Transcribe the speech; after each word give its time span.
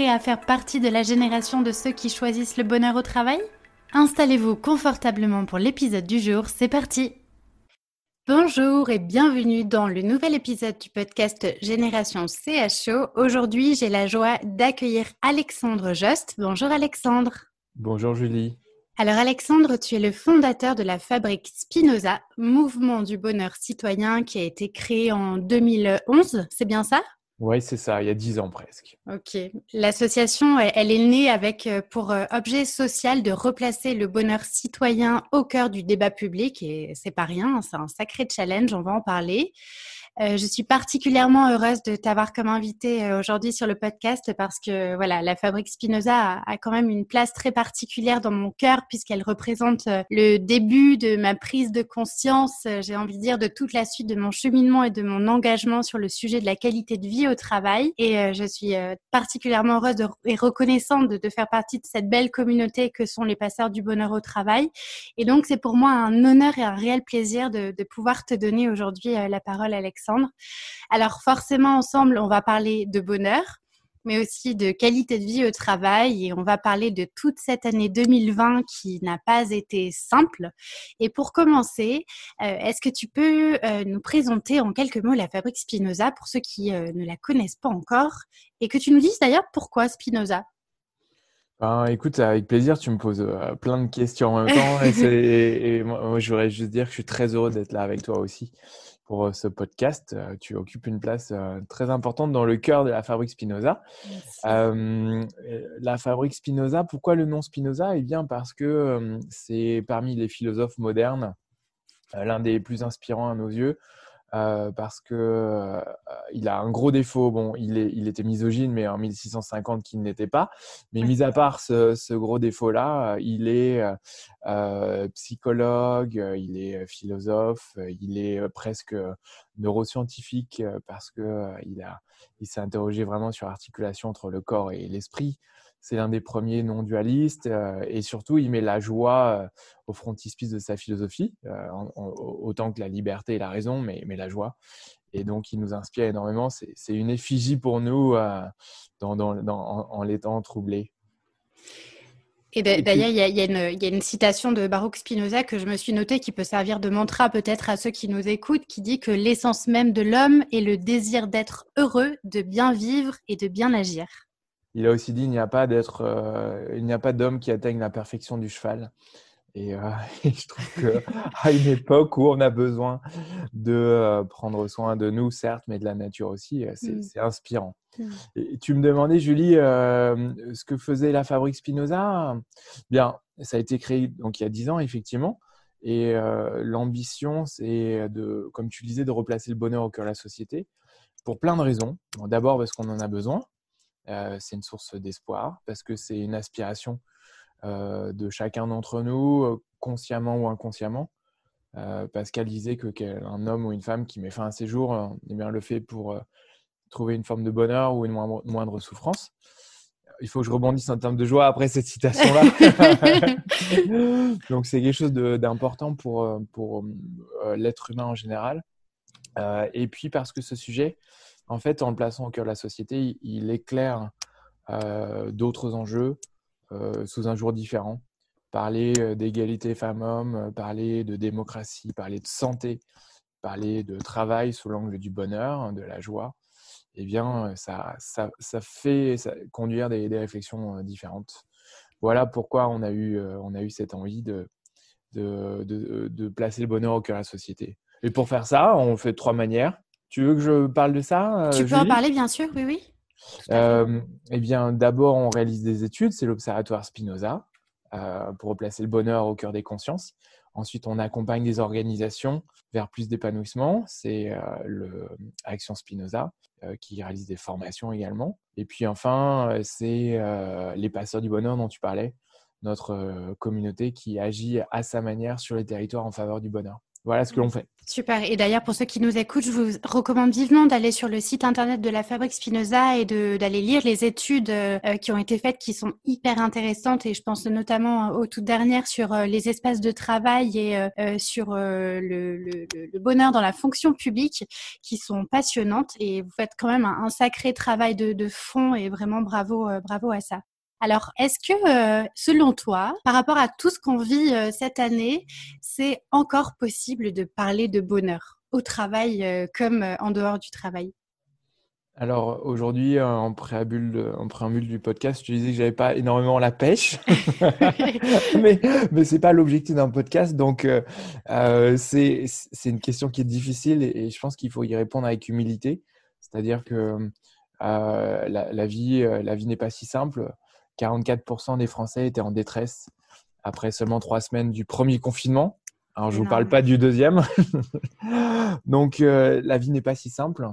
prêt 0.00 0.08
à 0.08 0.18
faire 0.18 0.40
partie 0.40 0.80
de 0.80 0.88
la 0.88 1.02
génération 1.02 1.60
de 1.60 1.72
ceux 1.72 1.92
qui 1.92 2.08
choisissent 2.08 2.56
le 2.56 2.64
bonheur 2.64 2.96
au 2.96 3.02
travail 3.02 3.38
Installez-vous 3.92 4.56
confortablement 4.56 5.44
pour 5.44 5.58
l'épisode 5.58 6.06
du 6.06 6.20
jour, 6.20 6.46
c'est 6.46 6.68
parti 6.68 7.12
Bonjour 8.26 8.88
et 8.88 8.98
bienvenue 8.98 9.62
dans 9.62 9.88
le 9.88 10.00
nouvel 10.00 10.34
épisode 10.34 10.78
du 10.78 10.88
podcast 10.88 11.46
Génération 11.60 12.24
CHO. 12.26 13.08
Aujourd'hui, 13.14 13.74
j'ai 13.74 13.90
la 13.90 14.06
joie 14.06 14.38
d'accueillir 14.42 15.04
Alexandre 15.20 15.92
Jost. 15.92 16.34
Bonjour 16.38 16.70
Alexandre. 16.70 17.32
Bonjour 17.74 18.14
Julie. 18.14 18.56
Alors 18.96 19.18
Alexandre, 19.18 19.76
tu 19.76 19.96
es 19.96 20.00
le 20.00 20.12
fondateur 20.12 20.76
de 20.76 20.82
la 20.82 20.98
fabrique 20.98 21.50
Spinoza, 21.54 22.20
mouvement 22.38 23.02
du 23.02 23.18
bonheur 23.18 23.54
citoyen 23.56 24.22
qui 24.22 24.38
a 24.38 24.44
été 24.44 24.72
créé 24.72 25.12
en 25.12 25.36
2011, 25.36 26.46
c'est 26.48 26.64
bien 26.64 26.84
ça? 26.84 27.02
Oui, 27.40 27.62
c'est 27.62 27.78
ça, 27.78 28.02
il 28.02 28.06
y 28.06 28.10
a 28.10 28.14
dix 28.14 28.38
ans 28.38 28.50
presque. 28.50 28.98
Ok. 29.10 29.38
L'association, 29.72 30.58
elle 30.58 30.92
est 30.92 30.98
née 30.98 31.30
avec 31.30 31.66
euh, 31.66 31.80
pour 31.80 32.10
euh, 32.10 32.26
objet 32.30 32.66
social 32.66 33.22
de 33.22 33.32
replacer 33.32 33.94
le 33.94 34.06
bonheur 34.06 34.44
citoyen 34.44 35.22
au 35.32 35.44
cœur 35.44 35.70
du 35.70 35.82
débat 35.82 36.10
public 36.10 36.62
et 36.62 36.92
c'est 36.94 37.10
pas 37.10 37.24
rien, 37.24 37.56
hein, 37.56 37.60
c'est 37.62 37.78
un 37.78 37.88
sacré 37.88 38.28
challenge, 38.30 38.74
on 38.74 38.82
va 38.82 38.92
en 38.92 39.00
parler. 39.00 39.54
Euh, 40.20 40.36
je 40.36 40.44
suis 40.44 40.64
particulièrement 40.64 41.50
heureuse 41.50 41.82
de 41.82 41.96
t'avoir 41.96 42.32
comme 42.32 42.48
invité 42.48 43.04
euh, 43.04 43.20
aujourd'hui 43.20 43.52
sur 43.52 43.66
le 43.66 43.74
podcast 43.74 44.32
parce 44.36 44.58
que 44.60 44.94
voilà, 44.96 45.22
la 45.22 45.36
fabrique 45.36 45.68
Spinoza 45.68 46.42
a, 46.44 46.58
quand 46.58 46.72
même 46.72 46.90
une 46.90 47.06
place 47.06 47.32
très 47.32 47.52
particulière 47.52 48.20
dans 48.20 48.32
mon 48.32 48.50
cœur 48.50 48.82
puisqu'elle 48.88 49.22
représente 49.22 49.86
euh, 49.86 50.02
le 50.10 50.36
début 50.36 50.98
de 50.98 51.16
ma 51.16 51.34
prise 51.34 51.72
de 51.72 51.82
conscience, 51.82 52.66
j'ai 52.80 52.96
envie 52.96 53.16
de 53.16 53.22
dire, 53.22 53.38
de 53.38 53.46
toute 53.46 53.72
la 53.72 53.84
suite 53.84 54.08
de 54.08 54.14
mon 54.14 54.30
cheminement 54.30 54.84
et 54.84 54.90
de 54.90 55.02
mon 55.02 55.26
engagement 55.28 55.82
sur 55.82 55.96
le 55.96 56.08
sujet 56.08 56.40
de 56.40 56.46
la 56.46 56.56
qualité 56.56 56.98
de 56.98 57.06
vie 57.06 57.28
au 57.28 57.34
travail. 57.34 57.92
Et 57.96 58.34
je 58.34 58.44
suis 58.44 58.74
particulièrement 59.10 59.76
heureuse 59.76 59.96
et 60.24 60.34
reconnaissante 60.34 61.08
de, 61.08 61.16
de, 61.16 61.30
faire 61.30 61.48
partie 61.48 61.78
de 61.78 61.86
cette 61.86 62.08
belle 62.08 62.30
communauté 62.30 62.90
que 62.90 63.06
sont 63.06 63.24
les 63.24 63.36
passeurs 63.36 63.70
du 63.70 63.82
bonheur 63.82 64.12
au 64.12 64.20
travail. 64.20 64.70
Et 65.16 65.24
donc, 65.24 65.46
c'est 65.46 65.60
pour 65.60 65.76
moi 65.76 65.90
un 65.90 66.24
honneur 66.24 66.58
et 66.58 66.62
un 66.62 66.74
réel 66.74 67.02
plaisir 67.02 67.50
de, 67.50 67.72
de 67.76 67.84
pouvoir 67.84 68.24
te 68.24 68.34
donner 68.34 68.68
aujourd'hui 68.68 69.14
la 69.14 69.40
parole, 69.40 69.74
Alexandre. 70.00 70.28
Alors 70.90 71.20
forcément, 71.22 71.78
ensemble, 71.78 72.18
on 72.18 72.28
va 72.28 72.42
parler 72.42 72.86
de 72.86 73.00
bonheur, 73.00 73.42
mais 74.04 74.18
aussi 74.18 74.54
de 74.54 74.70
qualité 74.70 75.18
de 75.18 75.24
vie 75.24 75.44
au 75.44 75.50
travail 75.50 76.26
et 76.26 76.32
on 76.32 76.42
va 76.42 76.58
parler 76.58 76.90
de 76.90 77.06
toute 77.14 77.38
cette 77.38 77.66
année 77.66 77.88
2020 77.88 78.62
qui 78.62 78.98
n'a 79.02 79.18
pas 79.26 79.50
été 79.50 79.90
simple. 79.92 80.50
Et 81.00 81.10
pour 81.10 81.32
commencer, 81.32 82.04
euh, 82.42 82.58
est-ce 82.60 82.80
que 82.80 82.88
tu 82.88 83.08
peux 83.08 83.58
euh, 83.62 83.84
nous 83.84 84.00
présenter 84.00 84.60
en 84.60 84.72
quelques 84.72 85.02
mots 85.02 85.14
la 85.14 85.28
fabrique 85.28 85.58
Spinoza 85.58 86.12
pour 86.12 86.28
ceux 86.28 86.40
qui 86.40 86.72
euh, 86.72 86.92
ne 86.94 87.04
la 87.04 87.16
connaissent 87.16 87.56
pas 87.56 87.68
encore 87.68 88.14
et 88.60 88.68
que 88.68 88.78
tu 88.78 88.90
nous 88.90 89.00
dises 89.00 89.18
d'ailleurs 89.20 89.44
pourquoi 89.52 89.88
Spinoza? 89.88 90.44
Ben, 91.58 91.84
écoute, 91.88 92.18
avec 92.20 92.48
plaisir, 92.48 92.78
tu 92.78 92.88
me 92.88 92.96
poses 92.96 93.28
plein 93.60 93.84
de 93.84 93.90
questions 93.90 94.34
en 94.34 94.44
même 94.44 94.54
temps. 94.54 94.82
et, 94.82 95.82
moi, 95.84 96.18
je 96.18 96.30
voudrais 96.30 96.48
juste 96.48 96.70
dire 96.70 96.84
que 96.84 96.88
je 96.88 96.94
suis 96.94 97.04
très 97.04 97.34
heureux 97.34 97.50
d'être 97.50 97.72
là 97.72 97.82
avec 97.82 98.00
toi 98.00 98.18
aussi 98.18 98.50
pour 99.10 99.26
euh, 99.26 99.32
ce 99.32 99.48
podcast. 99.48 100.12
Euh, 100.12 100.36
tu 100.40 100.54
occupes 100.54 100.86
une 100.86 101.00
place 101.00 101.32
euh, 101.32 101.60
très 101.68 101.90
importante 101.90 102.30
dans 102.30 102.44
le 102.44 102.56
cœur 102.56 102.84
de 102.84 102.90
la 102.90 103.02
fabrique 103.02 103.30
Spinoza. 103.30 103.82
la 104.44 105.98
fabrique 105.98 106.32
Spinoza, 106.32 106.84
pourquoi 106.84 107.16
le 107.16 107.24
nom 107.24 107.42
Spinoza? 107.42 107.96
Eh 107.96 108.02
bien 108.02 108.24
parce 108.24 108.52
que 108.52 109.18
c'est 109.28 109.84
parmi 109.88 110.14
les 110.14 110.28
philosophes 110.28 110.78
modernes 110.78 111.34
l'un 112.14 112.38
des 112.38 112.60
plus 112.60 112.84
inspirants 112.84 113.28
à 113.28 113.34
nos 113.34 113.48
yeux. 113.48 113.78
Euh, 114.32 114.70
parce 114.70 115.00
que 115.00 115.14
euh, 115.14 115.80
il 116.32 116.48
a 116.48 116.58
un 116.58 116.70
gros 116.70 116.92
défaut. 116.92 117.30
Bon, 117.30 117.54
il, 117.56 117.76
est, 117.78 117.90
il 117.92 118.06
était 118.06 118.22
misogyne, 118.22 118.72
mais 118.72 118.86
en 118.86 118.96
1650 118.96 119.82
qu'il 119.82 120.02
n'était 120.02 120.28
pas. 120.28 120.50
Mais 120.92 121.02
mis 121.02 121.22
à 121.22 121.32
part 121.32 121.60
ce, 121.60 121.94
ce 121.96 122.14
gros 122.14 122.38
défaut-là, 122.38 123.16
il 123.18 123.48
est 123.48 123.82
euh, 124.46 125.08
psychologue, 125.08 126.22
il 126.36 126.58
est 126.58 126.86
philosophe, 126.86 127.72
il 127.76 128.18
est 128.18 128.48
presque 128.50 128.94
neuroscientifique 129.58 130.62
parce 130.86 131.10
que 131.10 131.50
il 131.64 131.82
a, 131.82 132.00
il 132.38 132.46
s'est 132.46 132.60
interrogé 132.60 133.04
vraiment 133.04 133.32
sur 133.32 133.48
l'articulation 133.48 134.08
entre 134.08 134.30
le 134.30 134.40
corps 134.40 134.72
et 134.72 134.86
l'esprit. 134.86 135.38
C'est 135.80 135.96
l'un 135.96 136.08
des 136.08 136.20
premiers 136.20 136.62
non-dualistes 136.62 137.46
euh, 137.46 137.82
et 137.88 138.02
surtout, 138.02 138.38
il 138.38 138.50
met 138.50 138.60
la 138.60 138.80
joie 138.80 139.40
euh, 139.42 139.48
au 139.86 139.92
frontispice 139.92 140.50
de 140.50 140.58
sa 140.58 140.76
philosophie, 140.76 141.34
euh, 141.46 141.68
autant 141.96 142.72
que 142.72 142.80
la 142.80 142.88
liberté 142.88 143.34
et 143.34 143.38
la 143.38 143.48
raison, 143.48 143.80
mais, 143.80 144.02
mais 144.06 144.16
la 144.16 144.28
joie. 144.28 144.56
Et 145.12 145.24
donc, 145.24 145.52
il 145.52 145.58
nous 145.58 145.74
inspire 145.74 146.04
énormément. 146.04 146.50
C'est 146.50 146.94
une 146.94 147.10
effigie 147.10 147.56
pour 147.56 147.80
nous 147.80 148.14
dans, 149.00 149.16
dans, 149.16 149.36
en, 149.50 150.02
l'étant 150.04 150.40
troublé. 150.40 150.92
Et 152.52 152.62
d'ailleurs, 152.62 153.08
il, 153.08 153.16
y, 153.16 153.84
a 153.84 153.88
une 153.88 154.02
citation 154.02 154.52
de 154.52 154.68
Baruch 154.68 154.98
Spinoza 154.98 155.42
que 155.42 155.58
je 155.58 155.66
me 155.66 155.76
suis 155.76 155.92
notée 155.92 156.20
qui 156.20 156.30
peut 156.30 156.44
servir 156.44 156.78
de 156.78 156.90
mantra 156.90 157.28
peut-être 157.28 157.70
à 157.70 157.76
ceux 157.76 157.90
qui 157.90 158.06
nous 158.06 158.28
écoutent, 158.28 158.66
qui 158.66 158.82
dit 158.82 159.00
que 159.00 159.10
l'essence 159.10 159.66
même 159.66 159.92
de 159.92 160.02
l'homme 160.02 160.44
est 160.52 160.60
le 160.60 160.76
désir 160.76 161.26
d'être 161.26 161.66
heureux, 161.76 162.16
de 162.22 162.42
bien 162.42 162.72
vivre 162.72 163.16
et 163.26 163.34
de 163.34 163.48
bien 163.48 163.74
agir 163.74 164.29
il 164.74 164.86
a 164.86 164.90
aussi 164.90 165.12
dit 165.12 165.24
il 165.24 165.30
n'y 165.30 165.38
a 165.38 165.46
pas 165.46 165.66
d'être, 165.66 166.02
euh, 166.02 166.74
il 166.76 166.84
n'y 166.84 166.92
a 166.92 166.98
pas 166.98 167.12
d'homme 167.12 167.40
qui 167.40 167.50
atteigne 167.50 167.78
la 167.78 167.90
perfection 167.90 168.38
du 168.38 168.48
cheval. 168.48 168.92
Et, 169.54 169.74
euh, 169.74 169.90
je 170.24 170.46
trouve 170.46 171.02
qu'à 171.02 171.50
une 171.50 171.66
époque 171.66 172.16
où 172.16 172.28
on 172.28 172.40
a 172.40 172.50
besoin 172.50 173.00
de 173.52 173.72
euh, 173.72 174.22
prendre 174.24 174.68
soin 174.68 174.96
de 174.96 175.10
nous, 175.10 175.30
certes, 175.30 175.64
mais 175.66 175.78
de 175.78 175.84
la 175.84 175.94
nature 175.94 176.28
aussi, 176.28 176.64
c'est 176.74 177.16
mm. 177.16 177.24
inspirant. 177.24 177.76
Mm. 177.98 178.10
Et 178.36 178.58
tu 178.58 178.74
me 178.74 178.82
demandais, 178.82 179.18
Julie, 179.18 179.54
ce 179.54 180.64
que 180.64 180.76
faisait 180.76 181.10
la 181.10 181.24
fabrique 181.24 181.56
Spinoza? 181.56 182.36
Bien, 182.90 183.16
ça 183.40 183.56
a 183.56 183.60
été 183.60 183.78
créé 183.78 184.08
donc 184.08 184.38
il 184.38 184.44
y 184.44 184.46
a 184.46 184.50
dix 184.50 184.70
ans, 184.70 184.78
effectivement. 184.78 185.40
Et 185.82 186.14
l'ambition, 186.62 187.46
c'est 187.46 188.08
de, 188.10 188.48
comme 188.52 188.68
tu 188.68 188.84
disais, 188.84 189.04
de 189.04 189.10
replacer 189.10 189.50
le 189.50 189.56
bonheur 189.56 189.82
au 189.82 189.90
cœur 189.90 190.04
de 190.04 190.10
la 190.10 190.14
société 190.14 190.68
pour 191.24 191.40
plein 191.40 191.56
de 191.56 191.62
raisons. 191.62 191.98
D'abord 192.26 192.58
parce 192.58 192.70
qu'on 192.70 192.88
en 192.88 193.00
a 193.00 193.08
besoin. 193.08 193.42
Euh, 194.10 194.36
c'est 194.40 194.56
une 194.56 194.62
source 194.62 194.96
d'espoir 194.96 195.60
parce 195.66 195.82
que 195.82 195.94
c'est 195.94 196.18
une 196.18 196.34
aspiration 196.34 197.00
euh, 197.64 198.12
de 198.12 198.28
chacun 198.28 198.66
d'entre 198.66 199.02
nous, 199.02 199.44
euh, 199.44 199.62
consciemment 199.78 200.36
ou 200.36 200.48
inconsciemment. 200.48 201.10
Pascal 202.12 202.46
disait 202.46 202.76
que 202.76 202.88
qu'un 202.88 203.46
homme 203.46 203.64
ou 203.64 203.70
une 203.70 203.80
femme 203.80 204.04
qui 204.04 204.18
met 204.18 204.30
fin 204.30 204.46
à 204.46 204.50
ses 204.50 204.66
jours 204.66 205.16
eh 205.28 205.34
bien, 205.34 205.50
le 205.50 205.60
fait 205.60 205.78
pour 205.78 206.20
trouver 206.90 207.14
une 207.14 207.22
forme 207.22 207.44
de 207.44 207.50
bonheur 207.52 207.94
ou 207.94 208.04
une 208.04 208.10
moindre, 208.10 208.80
souffrance. 208.80 209.30
Il 210.20 210.28
faut 210.28 210.40
que 210.40 210.46
je 210.46 210.50
rebondisse 210.50 210.88
en 210.88 210.98
termes 210.98 211.16
de 211.16 211.24
joie 211.24 211.46
après 211.46 211.68
cette 211.68 211.86
citation-là. 211.86 212.42
Donc 214.50 214.66
c'est 214.66 214.82
quelque 214.82 214.92
chose 214.92 215.12
d'important 215.12 215.94
pour, 215.94 216.42
pour 216.50 216.84
l'être 217.54 217.92
humain 217.92 218.06
en 218.06 218.16
général. 218.16 218.64
et 219.72 219.86
puis 219.86 220.10
parce 220.10 220.32
que 220.32 220.42
ce 220.42 220.56
sujet, 220.56 220.98
en 221.50 221.58
fait, 221.58 221.82
en 221.82 221.90
le 221.90 221.96
plaçant 221.96 222.26
au 222.26 222.30
cœur 222.30 222.44
de 222.44 222.50
la 222.50 222.54
société, 222.54 223.18
il, 223.22 223.50
éclaire 223.50 224.10
d'autres 225.32 225.74
enjeux 225.74 226.16
sous 227.04 227.26
un 227.26 227.34
jour 227.34 227.52
différent. 227.52 228.00
Parler 228.52 228.92
d'égalité 229.16 229.74
femmes-hommes, 229.74 230.52
parler 230.54 231.02
de 231.02 231.16
démocratie, 231.16 231.92
parler 231.92 232.20
de 232.20 232.26
santé, 232.26 232.78
parler 233.42 233.82
de 233.82 233.98
travail 233.98 234.52
sous 234.52 234.68
l'angle 234.68 234.98
du 234.98 235.10
bonheur, 235.10 235.72
de 235.72 235.82
la 235.82 236.00
joie, 236.00 236.36
eh 236.94 237.04
bien, 237.04 237.54
ça, 237.56 237.96
ça, 237.98 238.30
ça 238.38 238.60
fait 238.60 239.16
conduire 239.50 239.88
des, 239.88 240.08
des, 240.08 240.18
réflexions 240.18 240.80
différentes. 240.82 241.44
Voilà 242.00 242.26
pourquoi 242.26 242.68
on 242.68 242.82
a 242.82 242.90
eu, 242.90 243.20
on 243.20 243.54
a 243.54 243.62
eu 243.62 243.70
cette 243.70 243.94
envie 243.94 244.22
de, 244.22 244.48
de, 245.12 245.64
de, 245.64 246.08
de, 246.08 246.28
placer 246.28 246.60
le 246.60 246.66
bonheur 246.68 246.94
au 246.94 247.00
cœur 247.00 247.16
de 247.16 247.20
la 247.20 247.24
société. 247.24 247.76
Et 248.02 248.10
pour 248.10 248.28
faire 248.28 248.46
ça, 248.46 248.76
on 248.76 248.96
fait 248.96 249.12
de 249.12 249.16
trois 249.16 249.32
manières. 249.32 249.78
Tu 250.10 250.24
veux 250.24 250.34
que 250.34 250.40
je 250.40 250.66
parle 250.66 250.92
de 250.92 251.00
ça 251.00 251.50
Tu 251.56 251.64
peux 251.64 251.76
en 251.76 251.86
parler, 251.86 252.10
bien 252.10 252.28
sûr, 252.28 252.48
oui, 252.54 252.64
oui. 252.64 252.92
Euh, 253.50 254.00
eh 254.30 254.40
bien, 254.40 254.72
d'abord, 254.72 255.16
on 255.16 255.30
réalise 255.30 255.62
des 255.62 255.84
études, 255.84 256.12
c'est 256.12 256.26
l'Observatoire 256.26 256.84
Spinoza, 256.84 257.46
euh, 257.94 258.32
pour 258.32 258.50
replacer 258.50 258.82
le 258.82 258.88
bonheur 258.88 259.26
au 259.26 259.34
cœur 259.34 259.52
des 259.52 259.62
consciences. 259.62 260.14
Ensuite, 260.54 260.86
on 260.86 260.98
accompagne 260.98 261.44
des 261.44 261.60
organisations 261.60 262.42
vers 262.72 262.88
plus 262.88 263.08
d'épanouissement, 263.08 263.84
c'est 263.86 264.32
euh, 264.32 264.40
le 264.64 265.08
Action 265.44 265.74
Spinoza, 265.74 266.32
qui 266.78 267.02
réalise 267.02 267.26
des 267.26 267.36
formations 267.36 267.90
également. 267.90 268.38
Et 268.58 268.66
puis 268.66 268.86
enfin, 268.86 269.60
c'est 269.62 270.20
les 270.76 270.90
passeurs 270.90 271.22
du 271.22 271.30
bonheur 271.30 271.56
dont 271.56 271.68
tu 271.68 271.80
parlais, 271.80 272.14
notre 272.60 273.34
communauté 273.38 273.92
qui 273.92 274.18
agit 274.18 274.60
à 274.70 274.82
sa 274.82 275.00
manière 275.00 275.40
sur 275.40 275.56
les 275.56 275.64
territoires 275.64 276.04
en 276.04 276.10
faveur 276.10 276.38
du 276.42 276.50
bonheur. 276.50 276.80
Voilà 277.04 277.24
ce 277.24 277.32
que 277.32 277.40
l'on 277.40 277.48
fait. 277.48 277.66
Super. 277.86 278.22
Et 278.22 278.36
d'ailleurs, 278.36 278.62
pour 278.62 278.74
ceux 278.74 278.84
qui 278.84 279.00
nous 279.00 279.18
écoutent, 279.18 279.44
je 279.44 279.50
vous 279.50 279.78
recommande 279.82 280.32
vivement 280.32 280.66
d'aller 280.66 280.92
sur 280.92 281.08
le 281.08 281.18
site 281.18 281.42
internet 281.42 281.80
de 281.80 281.88
la 281.88 282.02
Fabrique 282.02 282.32
Spinoza 282.32 282.98
et 282.98 283.04
d'aller 283.04 283.60
lire 283.62 283.82
les 283.84 284.04
études 284.04 284.50
euh, 284.50 284.78
qui 285.00 285.10
ont 285.10 285.16
été 285.16 285.38
faites, 285.38 285.58
qui 285.58 285.72
sont 285.72 285.94
hyper 286.04 286.38
intéressantes. 286.40 287.06
Et 287.06 287.14
je 287.14 287.22
pense 287.22 287.46
notamment 287.46 288.10
aux 288.10 288.26
toutes 288.26 288.44
dernières 288.44 288.86
sur 288.86 289.12
euh, 289.12 289.24
les 289.24 289.48
espaces 289.48 289.80
de 289.80 289.90
travail 289.90 290.56
et 290.56 290.76
euh, 290.76 291.18
sur 291.18 291.54
le, 291.54 292.00
le, 292.00 292.66
le, 292.74 292.98
bonheur 293.00 293.32
dans 293.32 293.40
la 293.40 293.52
fonction 293.52 293.92
publique, 293.92 294.44
qui 294.82 294.96
sont 294.96 295.24
passionnantes. 295.24 295.90
Et 295.98 296.22
vous 296.22 296.30
faites 296.36 296.52
quand 296.58 296.68
même 296.68 296.84
un, 296.84 297.04
un 297.04 297.08
sacré 297.08 297.54
travail 297.54 297.96
de, 297.96 298.12
de 298.12 298.28
fond 298.28 298.74
et 298.74 298.88
vraiment 298.88 299.22
bravo, 299.22 299.68
bravo 299.88 300.12
à 300.12 300.20
ça. 300.20 300.42
Alors, 300.82 301.12
est-ce 301.18 301.38
que, 301.38 302.02
euh, 302.02 302.08
selon 302.14 302.54
toi, 302.54 302.94
par 303.04 303.12
rapport 303.12 303.36
à 303.36 303.48
tout 303.48 303.68
ce 303.68 303.78
qu'on 303.78 303.98
vit 303.98 304.32
euh, 304.32 304.50
cette 304.50 304.78
année, 304.78 305.26
c'est 305.60 306.00
encore 306.10 306.56
possible 306.58 307.12
de 307.12 307.24
parler 307.24 307.68
de 307.68 307.82
bonheur 307.82 308.40
au 308.50 308.62
travail 308.62 309.22
euh, 309.22 309.46
comme 309.54 309.84
en 310.00 310.10
dehors 310.10 310.38
du 310.38 310.48
travail? 310.48 310.94
Alors 311.96 312.46
aujourd'hui, 312.46 312.98
en 312.98 313.34
préambule, 313.34 314.14
en 314.16 314.26
préambule 314.26 314.66
du 314.66 314.78
podcast, 314.78 315.22
tu 315.22 315.32
disais 315.32 315.50
que 315.50 315.56
j'avais 315.58 315.72
pas 315.72 315.94
énormément 315.96 316.38
la 316.38 316.50
pêche, 316.50 316.98
mais 318.40 318.58
mais 318.90 319.04
c'est 319.04 319.18
pas 319.18 319.34
l'objectif 319.34 319.74
d'un 319.74 319.90
podcast, 319.90 320.34
donc 320.34 320.66
c'est 321.26 322.24
c'est 322.26 322.70
une 322.70 322.80
question 322.80 323.10
qui 323.10 323.20
est 323.20 323.24
difficile 323.24 323.82
et, 323.82 324.08
je 324.08 324.18
pense 324.18 324.34
qu'il 324.34 324.50
faut 324.50 324.64
y 324.64 324.74
répondre 324.74 325.06
avec 325.06 325.28
humilité, 325.28 325.82
c'est-à-dire 326.20 326.64
que 326.64 327.10
la, 327.60 328.28
la, 328.28 328.66
vie 328.66 329.02
la 329.02 329.34
vie 329.34 329.46
n'est 329.46 329.56
pas 329.56 329.68
si 329.68 329.84
simple. 329.84 330.32
44% 330.80 331.58
des 331.58 331.66
Français 331.66 332.06
étaient 332.06 332.20
en 332.20 332.30
détresse 332.30 332.88
après 333.42 333.70
seulement 333.70 334.00
trois 334.00 334.20
semaines 334.20 334.50
du 334.50 334.64
premier 334.64 334.98
confinement. 334.98 335.58
Alors, 335.94 336.10
je 336.10 336.18
ne 336.18 336.24
vous 336.24 336.28
parle 336.28 336.48
pas 336.48 336.62
du 336.62 336.78
deuxième. 336.78 337.22
Donc, 338.66 339.00
euh, 339.00 339.40
la 339.44 339.58
vie 339.58 339.70
n'est 339.70 339.82
pas 339.82 339.94
si 339.94 340.08
simple. 340.08 340.48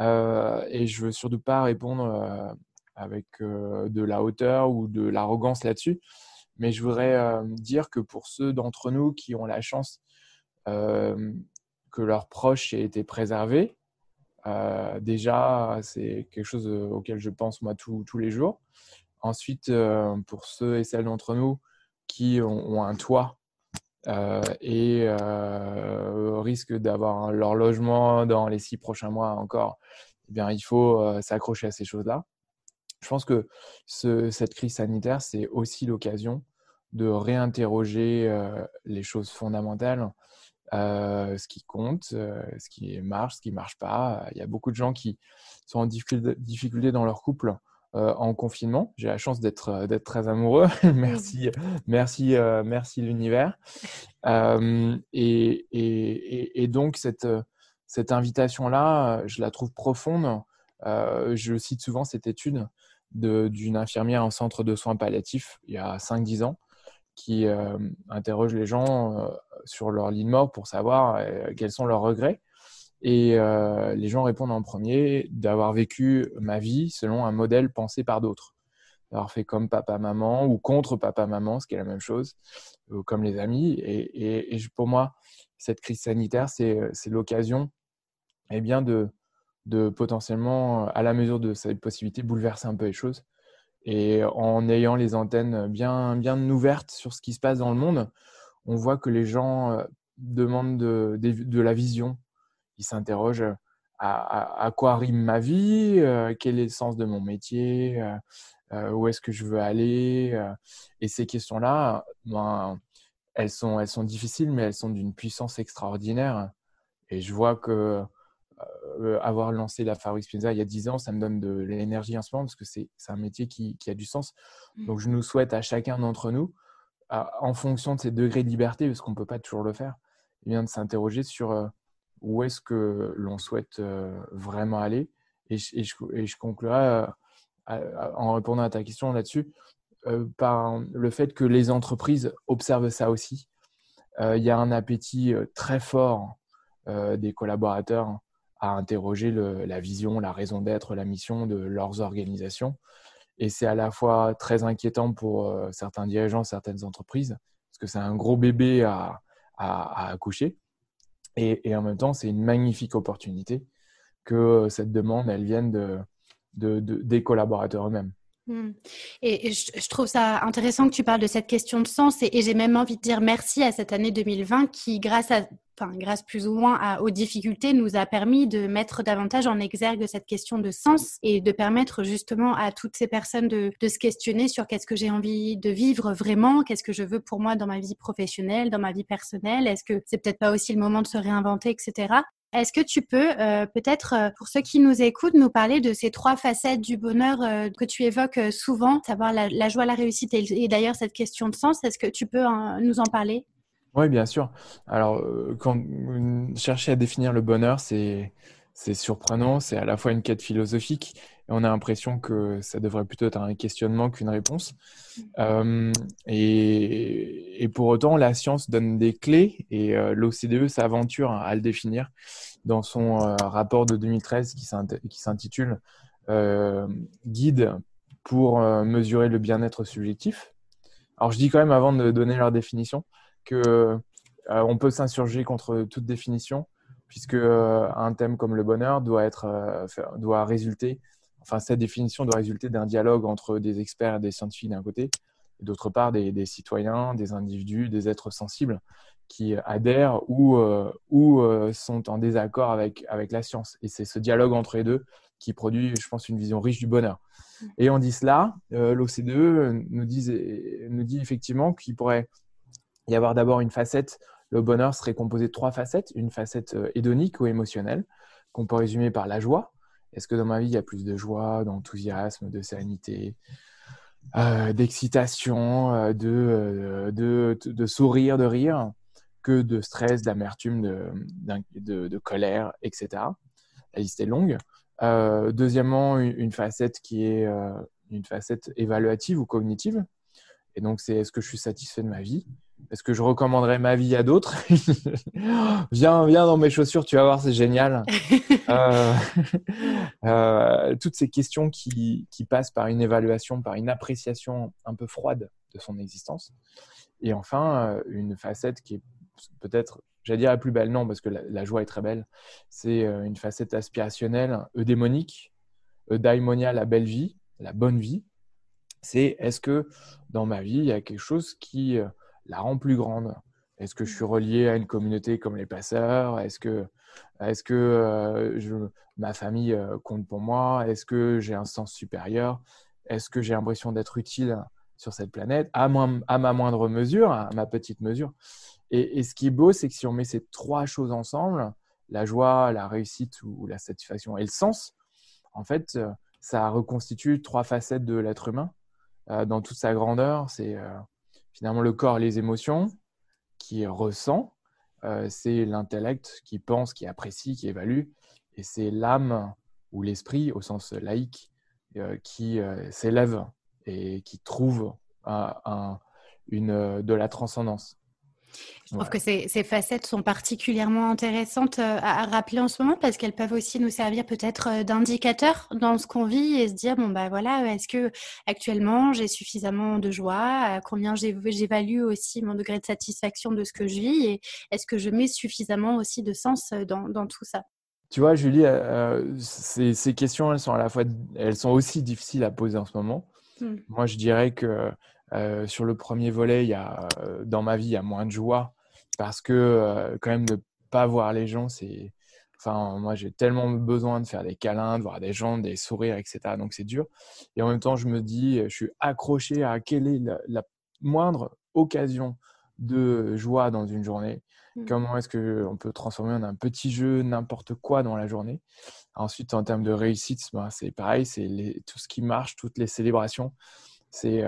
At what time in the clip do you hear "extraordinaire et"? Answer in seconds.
115.58-117.22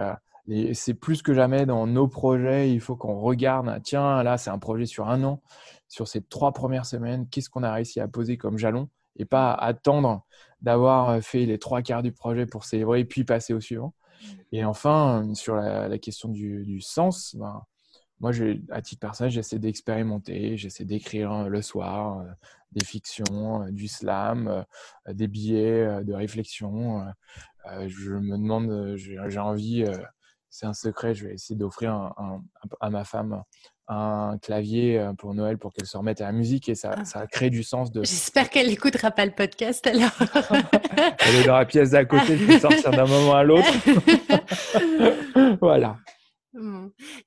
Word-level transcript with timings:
c'est 0.72 0.94
plus 0.94 1.22
que 1.22 1.34
jamais 1.34 1.66
dans 1.66 1.86
nos 1.86 2.08
projets, 2.08 2.72
il 2.72 2.80
faut 2.80 2.96
qu'on 2.96 3.20
regarde, 3.20 3.80
tiens, 3.82 4.22
là, 4.22 4.38
c'est 4.38 4.50
un 4.50 4.58
projet 4.58 4.86
sur 4.86 5.08
un 5.08 5.22
an, 5.24 5.42
sur 5.88 6.08
ces 6.08 6.22
trois 6.22 6.52
premières 6.52 6.86
semaines, 6.86 7.28
qu'est-ce 7.28 7.50
qu'on 7.50 7.62
a 7.62 7.72
réussi 7.72 8.00
à 8.00 8.08
poser 8.08 8.36
comme 8.36 8.58
jalon 8.58 8.88
et 9.16 9.24
pas 9.24 9.52
attendre 9.52 10.24
d'avoir 10.60 11.10
euh, 11.10 11.20
fait 11.20 11.44
les 11.44 11.58
trois 11.58 11.82
quarts 11.82 12.02
du 12.02 12.12
projet 12.12 12.46
pour 12.46 12.64
célébrer 12.64 13.04
puis 13.04 13.24
passer 13.24 13.52
au 13.52 13.60
suivant. 13.60 13.94
Mmh. 14.22 14.26
Et 14.52 14.64
enfin, 14.64 15.34
sur 15.34 15.56
la, 15.56 15.98
question 15.98 16.28
du, 16.28 16.80
sens, 16.80 17.34
ben, 17.36 17.62
moi, 18.20 18.30
à 18.70 18.80
titre 18.80 19.00
personnel, 19.00 19.32
j'essaie 19.32 19.58
d'expérimenter, 19.58 20.56
j'essaie 20.56 20.84
d'écrire 20.84 21.32
euh, 21.32 21.48
le 21.48 21.62
soir 21.62 22.20
euh, 22.20 22.24
des 22.72 22.84
fictions, 22.84 23.66
du 23.70 23.88
slam, 23.88 24.64
des 25.08 25.26
billets 25.26 26.04
de 26.04 26.12
réflexion. 26.12 27.02
je 27.86 28.12
me 28.12 28.36
demande, 28.36 28.94
j'ai 28.96 29.38
envie 29.38 29.86
c'est 30.50 30.66
un 30.66 30.74
secret. 30.74 31.14
Je 31.14 31.26
vais 31.26 31.34
essayer 31.34 31.56
d'offrir 31.56 32.12
à 32.80 32.90
ma 32.90 33.04
femme 33.04 33.42
un 33.88 34.36
clavier 34.42 34.98
euh, 34.98 35.12
pour 35.14 35.34
Noël 35.34 35.56
pour 35.56 35.72
qu'elle 35.72 35.86
se 35.86 35.96
remette 35.96 36.20
à 36.20 36.26
la 36.26 36.32
musique 36.32 36.68
et 36.68 36.74
ça, 36.74 36.94
ah. 36.96 37.04
ça 37.04 37.26
crée 37.26 37.48
du 37.48 37.62
sens. 37.62 37.90
De... 37.90 38.04
J'espère 38.04 38.50
qu'elle 38.50 38.68
n'écoutera 38.68 39.10
pas 39.10 39.24
le 39.24 39.32
podcast 39.32 39.86
alors. 39.86 40.10
Elle 41.20 41.36
est 41.36 41.46
dans 41.46 41.56
la 41.56 41.64
pièce 41.64 41.90
d'à 41.90 42.04
côté, 42.04 42.36
je 42.36 42.44
vais 42.44 42.58
sortir 42.58 42.90
d'un 42.90 43.06
moment 43.06 43.34
à 43.34 43.44
l'autre. 43.44 43.72
voilà. 45.60 45.96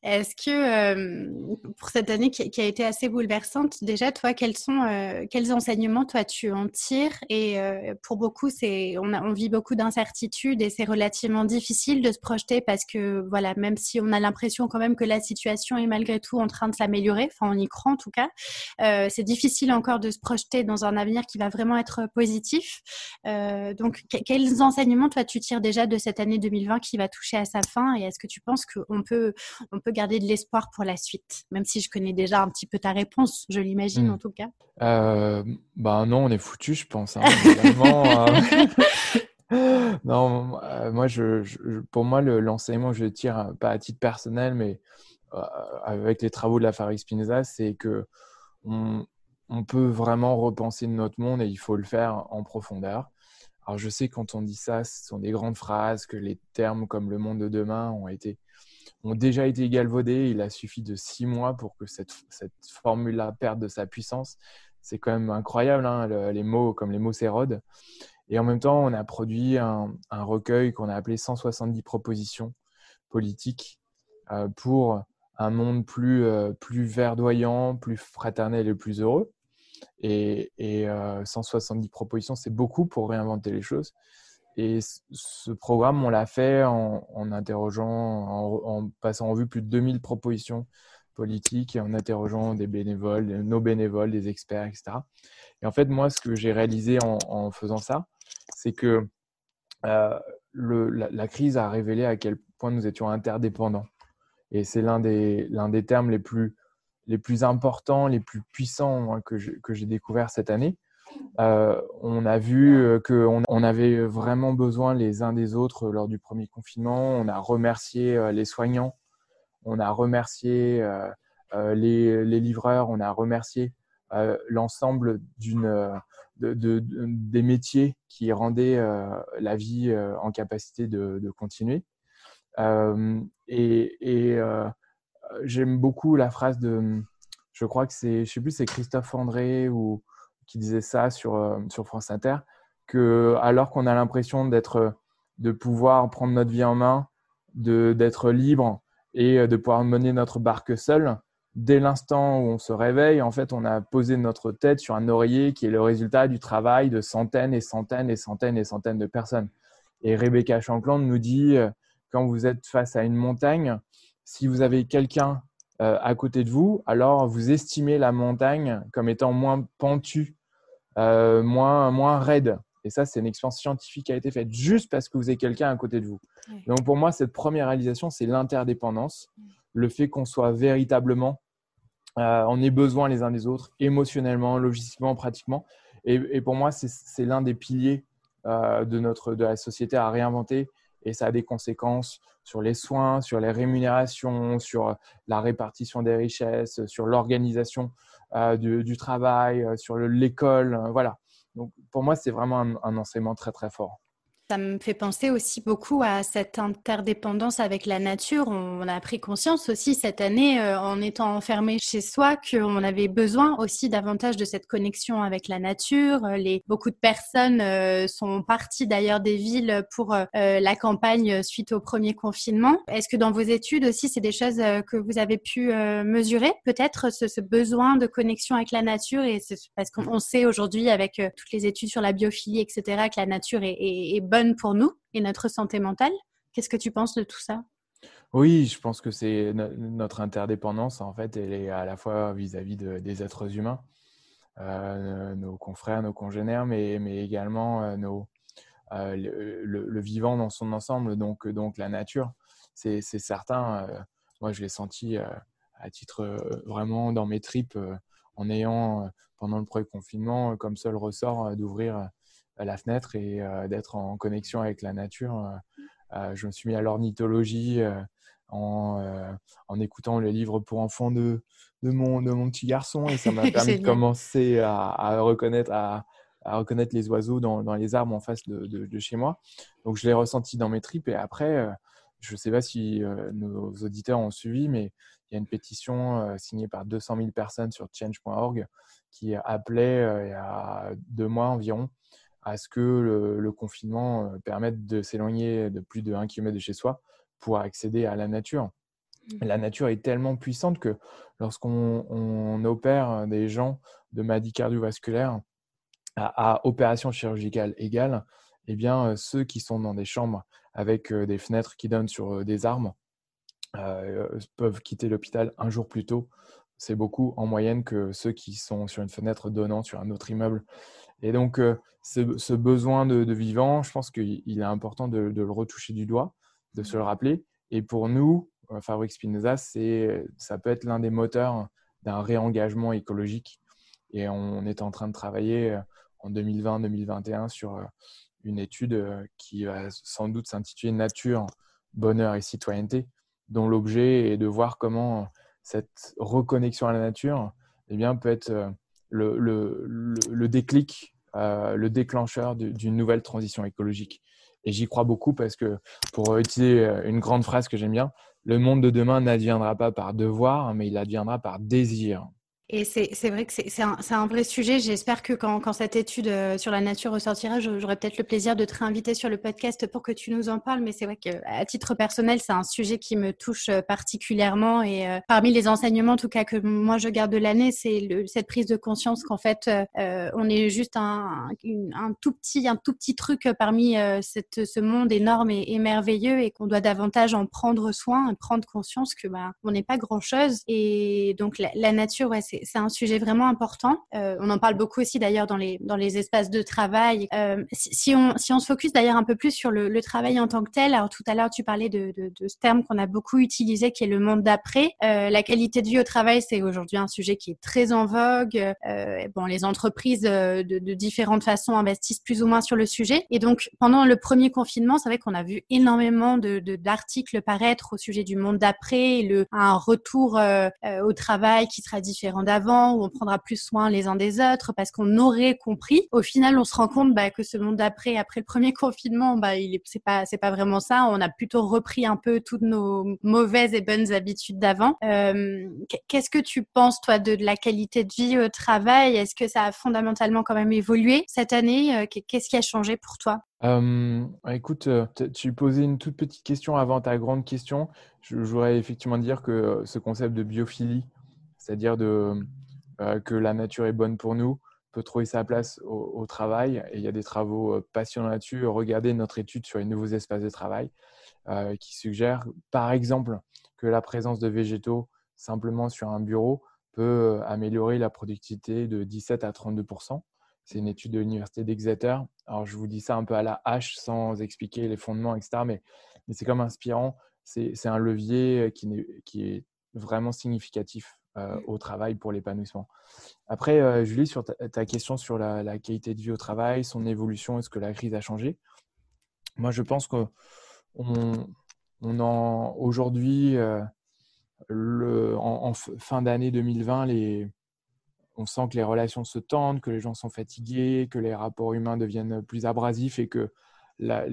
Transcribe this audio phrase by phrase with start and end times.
[0.03, 5.53] Est-ce que pour cette année qui, a été assez bouleversante, déjà toi, quels sont quels
[5.53, 7.17] enseignements toi tu en tires?
[7.29, 7.57] Et
[8.03, 12.61] pour beaucoup, c'est on, on vit beaucoup d'incertitudes et c'est relativement difficile de se projeter
[12.61, 16.19] parce que voilà, même si on a l'impression quand même que la situation est malgré
[16.19, 18.29] tout en train de s'améliorer, enfin on y croit en tout cas,
[19.09, 22.81] c'est difficile encore de se projeter dans un avenir qui va vraiment être positif.
[23.25, 27.45] donc quels enseignements toi tu tires déjà de cette année 2020 qui va toucher à
[27.45, 27.95] sa fin?
[27.97, 29.10] Et est-ce que tu penses qu'on peut
[29.71, 32.65] on peut garder de l'espoir pour la suite, même si je connais déjà un petit
[32.65, 34.13] peu ta réponse, je l'imagine hmm.
[34.13, 34.49] en tout cas.
[34.81, 35.43] Euh,
[35.75, 37.17] bah non, on est foutu, je pense.
[37.17, 37.21] Hein,
[39.51, 39.99] euh.
[40.03, 44.79] non, euh, moi, je, pour moi, l'enseignement, je le tire pas à titre personnel, mais
[45.85, 48.05] avec les travaux de la Farid Spinoza, c'est que
[48.65, 49.05] on,
[49.67, 53.09] peut vraiment repenser notre monde et il faut le faire en profondeur.
[53.65, 56.87] Alors je sais quand on dit ça, ce sont des grandes phrases, que les termes
[56.87, 58.37] comme le monde de demain ont été
[59.03, 60.29] ont déjà été galvaudés.
[60.29, 62.13] Il a suffi de six mois pour que cette,
[62.81, 64.37] formule-là perde de sa puissance.
[64.81, 67.61] C'est quand même incroyable, hein, les mots comme les mots s'érodent.
[68.29, 72.53] Et en même temps, on a produit un, recueil qu'on a appelé 170 propositions
[73.09, 73.79] politiques
[74.31, 75.03] euh, pour
[75.37, 79.31] un monde plus, euh, plus verdoyant, plus fraternel et plus heureux.
[79.99, 80.87] Et, et
[81.25, 83.93] 170 euh, propositions, c'est beaucoup pour réinventer les choses.
[84.57, 84.79] Et
[85.11, 90.67] ce programme, on l'a fait en, interrogeant, en, passant en vue plus de 2000 propositions
[91.15, 94.97] politiques et en interrogeant des bénévoles, nos bénévoles, des experts, etc.
[95.61, 98.07] Et en fait, moi, ce que j'ai réalisé en, faisant ça,
[98.55, 99.07] c'est que
[99.85, 100.19] euh,
[100.53, 103.85] la, crise a révélé à quel point nous étions interdépendants.
[104.51, 106.55] Et c'est l'un des, des termes les plus,
[107.07, 110.77] les plus importants, les plus puissants hein, que j'ai découvert cette année.
[111.39, 116.07] Euh, on a vu euh, qu'on on avait vraiment besoin les uns des autres lors
[116.07, 117.15] du premier confinement.
[117.15, 118.97] On a remercié euh, les soignants,
[119.63, 120.85] on a remercié
[121.53, 123.73] les, livreurs, on a remercié
[124.49, 125.21] l'ensemble
[126.37, 128.81] des métiers qui rendaient
[129.39, 131.83] la vie en capacité de, continuer.
[133.47, 134.39] et,
[135.43, 137.01] j'aime beaucoup la phrase de,
[137.53, 140.03] je crois que c'est, je sais plus, c'est Christophe André ou
[140.51, 142.35] qui disait ça sur, euh, sur France Inter,
[142.85, 144.93] que alors qu'on a l'impression d'être,
[145.37, 147.07] de pouvoir prendre notre vie en main,
[147.55, 148.81] d'être libre
[149.13, 151.17] et euh, de pouvoir mener notre barque seul,
[151.55, 155.07] dès l'instant où on se réveille, en fait, on a posé notre tête sur un
[155.07, 158.99] oreiller qui est le résultat du travail de centaines et centaines et centaines et centaines
[158.99, 159.47] de personnes.
[160.01, 161.69] Et Rebecca Shankland nous dit, euh,
[162.11, 163.79] quand vous êtes face à une montagne,
[164.25, 165.41] si vous avez quelqu'un
[165.79, 170.35] à côté de vous, alors vous estimez la montagne comme étant moins pentue
[170.97, 172.57] euh, moins, moins raide.
[172.83, 175.37] Et ça, c'est une expérience scientifique qui a été faite juste parce que vous avez
[175.37, 176.19] quelqu'un à côté de vous.
[176.67, 179.29] Donc pour moi, cette première réalisation, c'est l'interdépendance,
[179.73, 181.39] le fait qu'on soit véritablement,
[182.17, 185.65] euh, on ait besoin les uns des autres, émotionnellement, logistiquement, pratiquement.
[186.03, 188.03] Et, pour moi, c'est l'un des piliers
[188.47, 190.67] euh, de, notre, de la société à réinventer.
[191.03, 196.15] Et ça a des conséquences sur les soins, sur les rémunérations, sur la répartition des
[196.15, 197.91] richesses, sur l'organisation
[198.35, 200.75] euh, du, travail, euh, sur l'école.
[200.75, 201.17] Euh, voilà.
[201.55, 204.00] Donc pour moi, c'est vraiment un enseignement très très fort.
[204.51, 208.49] Ça me fait penser aussi beaucoup à cette interdépendance avec la nature.
[208.49, 213.07] On a pris conscience aussi cette année, euh, en étant enfermé chez soi, qu'on avait
[213.07, 216.19] besoin aussi davantage de cette connexion avec la nature.
[216.35, 221.71] Les, beaucoup de personnes euh, sont parties d'ailleurs des villes pour euh, la campagne suite
[221.71, 222.77] au premier confinement.
[222.89, 225.71] Est-ce que dans vos études aussi, c'est des choses que vous avez pu
[226.03, 229.39] mesurer Peut-être ce, ce, besoin de connexion avec la nature et
[229.77, 233.63] parce qu'on sait aujourd'hui avec toutes les études sur la biophilie, etc., que la nature
[233.63, 234.21] est, est, est
[234.55, 236.13] pour nous et notre santé mentale.
[236.53, 237.63] Qu'est-ce que tu penses de tout ça?
[238.33, 242.77] Oui, je pense que c'est notre interdépendance, en fait, elle est à la fois vis-à-vis
[242.77, 243.81] des êtres humains,
[244.59, 248.29] euh, nos confrères, nos congénères, mais, également euh, nos,
[248.93, 252.31] euh, le, vivant dans son ensemble, donc, donc la nature.
[252.73, 253.87] C'est certain,
[254.39, 257.77] moi je l'ai senti à titre vraiment dans mes tripes
[258.35, 262.09] en ayant, pendant le premier confinement, comme seul ressort d'ouvrir
[262.57, 265.37] la fenêtre et euh, d'être en connexion avec la nature.
[265.37, 267.81] Euh, euh, je me suis mis à l'ornithologie
[268.49, 269.37] en,
[269.69, 271.41] en, écoutant les livres pour enfants de,
[271.83, 276.05] de, mon, de mon petit garçon et ça m'a permis de commencer à, reconnaître, à,
[276.43, 279.39] à, reconnaître les oiseaux dans, dans, les arbres en face de, de, chez moi.
[279.85, 281.69] Donc je l'ai ressenti dans mes tripes et après,
[282.19, 283.01] je ne sais pas si
[283.33, 284.91] nos auditeurs ont suivi, mais
[285.29, 288.67] il y a une pétition signée par 200 000 personnes sur change.org
[289.11, 291.89] qui appelait il y a deux mois environ
[292.43, 296.59] à ce que le, confinement euh, permette de s'éloigner de plus de 1 km de
[296.59, 297.01] chez soi
[297.39, 298.71] pour accéder à la nature.
[299.27, 299.45] Mmh.
[299.45, 300.97] La nature est tellement puissante que
[301.39, 303.79] lorsqu'on opère des gens
[304.13, 305.39] de maladie cardiovasculaire
[306.15, 308.25] à, opération chirurgicale égale,
[308.67, 312.65] eh bien, ceux qui sont dans des chambres avec des fenêtres qui donnent sur des
[312.65, 312.93] armes
[314.57, 316.29] peuvent quitter l'hôpital un jour plus tôt.
[316.77, 320.31] C'est beaucoup en moyenne que ceux qui sont sur une fenêtre donnant sur un autre
[320.31, 320.63] immeuble.
[321.21, 321.59] Et donc,
[322.03, 326.33] ce, besoin de, vivant, je pense qu'il est important de, le retoucher du doigt,
[326.73, 327.43] de se le rappeler.
[327.69, 328.49] Et pour nous,
[328.81, 331.67] Fabrique Spinoza, ça peut être l'un des moteurs
[332.03, 333.59] d'un réengagement écologique.
[334.11, 335.79] Et on est en train de travailler
[336.19, 337.81] en 2020-2021 sur
[338.43, 341.45] une étude qui va sans doute s'intituler Nature,
[341.93, 343.07] bonheur et citoyenneté,
[343.49, 345.27] dont l'objet est de voir comment
[345.61, 347.53] cette reconnexion à la nature
[347.89, 348.73] eh bien, peut être
[349.09, 354.21] le déclic, le déclencheur d'une nouvelle transition écologique.
[354.63, 355.77] Et j'y crois beaucoup parce que,
[356.13, 358.11] pour utiliser une grande phrase que j'aime bien,
[358.43, 362.27] le monde de demain n'adviendra pas par devoir, mais il adviendra par désir.
[362.73, 364.79] Et c'est vrai que c'est un, un, vrai sujet.
[364.79, 368.55] J'espère que quand, quand, cette étude euh, sur la nature ressortira, j'aurai peut-être le plaisir
[368.55, 370.79] de te réinviter sur le podcast pour que tu nous en parles.
[370.79, 374.83] Mais c'est vrai qu'à titre personnel, c'est un sujet qui me touche euh, particulièrement.
[374.83, 378.07] Et euh, parmi les enseignements, en tout cas, que moi je garde de l'année, c'est
[378.27, 381.49] cette prise de conscience qu'en fait, euh, on est juste un,
[381.93, 386.51] un, tout petit, un tout petit truc parmi cette, ce monde énorme et, merveilleux et
[386.51, 390.61] qu'on doit davantage en prendre soin prendre conscience que bah, on n'est pas grand chose.
[390.69, 393.97] Et donc la, la nature, ouais, c'est c'est un sujet vraiment important.
[394.15, 397.27] Euh, on en parle beaucoup aussi d'ailleurs dans les, dans les espaces de travail.
[397.33, 400.39] Euh, si, on, si on se focus d'ailleurs un peu plus sur le, le, travail
[400.39, 402.83] en tant que tel, alors tout à l'heure tu parlais de, de, de ce terme
[402.83, 404.91] qu'on a beaucoup utilisé qui est le monde d'après.
[405.03, 408.05] Euh, la qualité de vie au travail, c'est aujourd'hui un sujet qui est très en
[408.05, 408.73] vogue.
[408.87, 412.85] Euh, bon, les entreprises euh, de, de, différentes façons investissent plus ou moins sur le
[412.85, 413.25] sujet.
[413.29, 417.93] Et donc pendant le premier confinement, c'est vrai qu'on a vu énormément de d'articles paraître
[417.93, 420.69] au sujet du monde d'après, le un retour euh,
[421.03, 424.73] au travail qui sera différent avant où on prendra plus soin les uns des autres
[424.75, 426.07] parce qu'on aurait compris.
[426.11, 429.37] Au final, on se rend compte bah, que ce monde d'après, après le premier confinement,
[429.37, 429.79] bah, il
[430.25, 431.07] c'est pas vraiment ça.
[431.09, 434.97] On a plutôt repris un peu toutes nos mauvaises et bonnes habitudes d'avant.
[435.03, 435.69] Euh,
[436.07, 439.15] qu'est-ce que tu penses, toi, de, la qualité de vie au travail?
[439.15, 441.97] Est-ce que ça a fondamentalement quand même évolué cette année?
[441.97, 443.39] Euh, Qu'est-ce qui a changé pour toi?
[443.63, 444.89] Euh, écoute,
[445.33, 447.89] tu posais une toute petite question avant ta grande question.
[448.21, 451.03] Je, voudrais effectivement dire que ce concept de biophilie,
[451.61, 454.59] c'est-à-dire euh, que la nature est bonne pour nous,
[454.91, 456.83] peut trouver sa place au, travail.
[456.91, 458.65] Et il y a des travaux euh, passionnants là-dessus.
[458.65, 460.89] Regardez notre étude sur les nouveaux espaces de travail
[461.47, 463.39] euh, qui suggère, par exemple,
[463.77, 469.43] que la présence de végétaux simplement sur un bureau peut améliorer la productivité de 17
[469.43, 470.21] à 32%
[470.63, 472.17] c'est une étude de l'université d'Exeter.
[472.45, 475.63] Alors, je vous dis ça un peu à la hache sans expliquer les fondements, etc.
[475.65, 475.81] Mais,
[476.29, 477.17] c'est comme inspirant.
[477.43, 481.63] C'est un levier qui, est vraiment significatif euh, mmh.
[481.67, 482.89] au travail pour l'épanouissement.
[483.47, 487.57] Après, euh, Julie, sur ta, question sur la, qualité de vie au travail, son évolution,
[487.57, 488.57] est-ce que la crise a changé?
[489.55, 490.27] Moi, je pense qu'on
[490.91, 493.81] on en aujourd'hui, euh,
[494.69, 497.49] en, en, fin d'année 2020, les,
[498.35, 501.73] on sent que les relations se tendent, que les gens sont fatigués, que les rapports
[501.73, 503.53] humains deviennent plus abrasifs et que
[503.99, 504.25] la,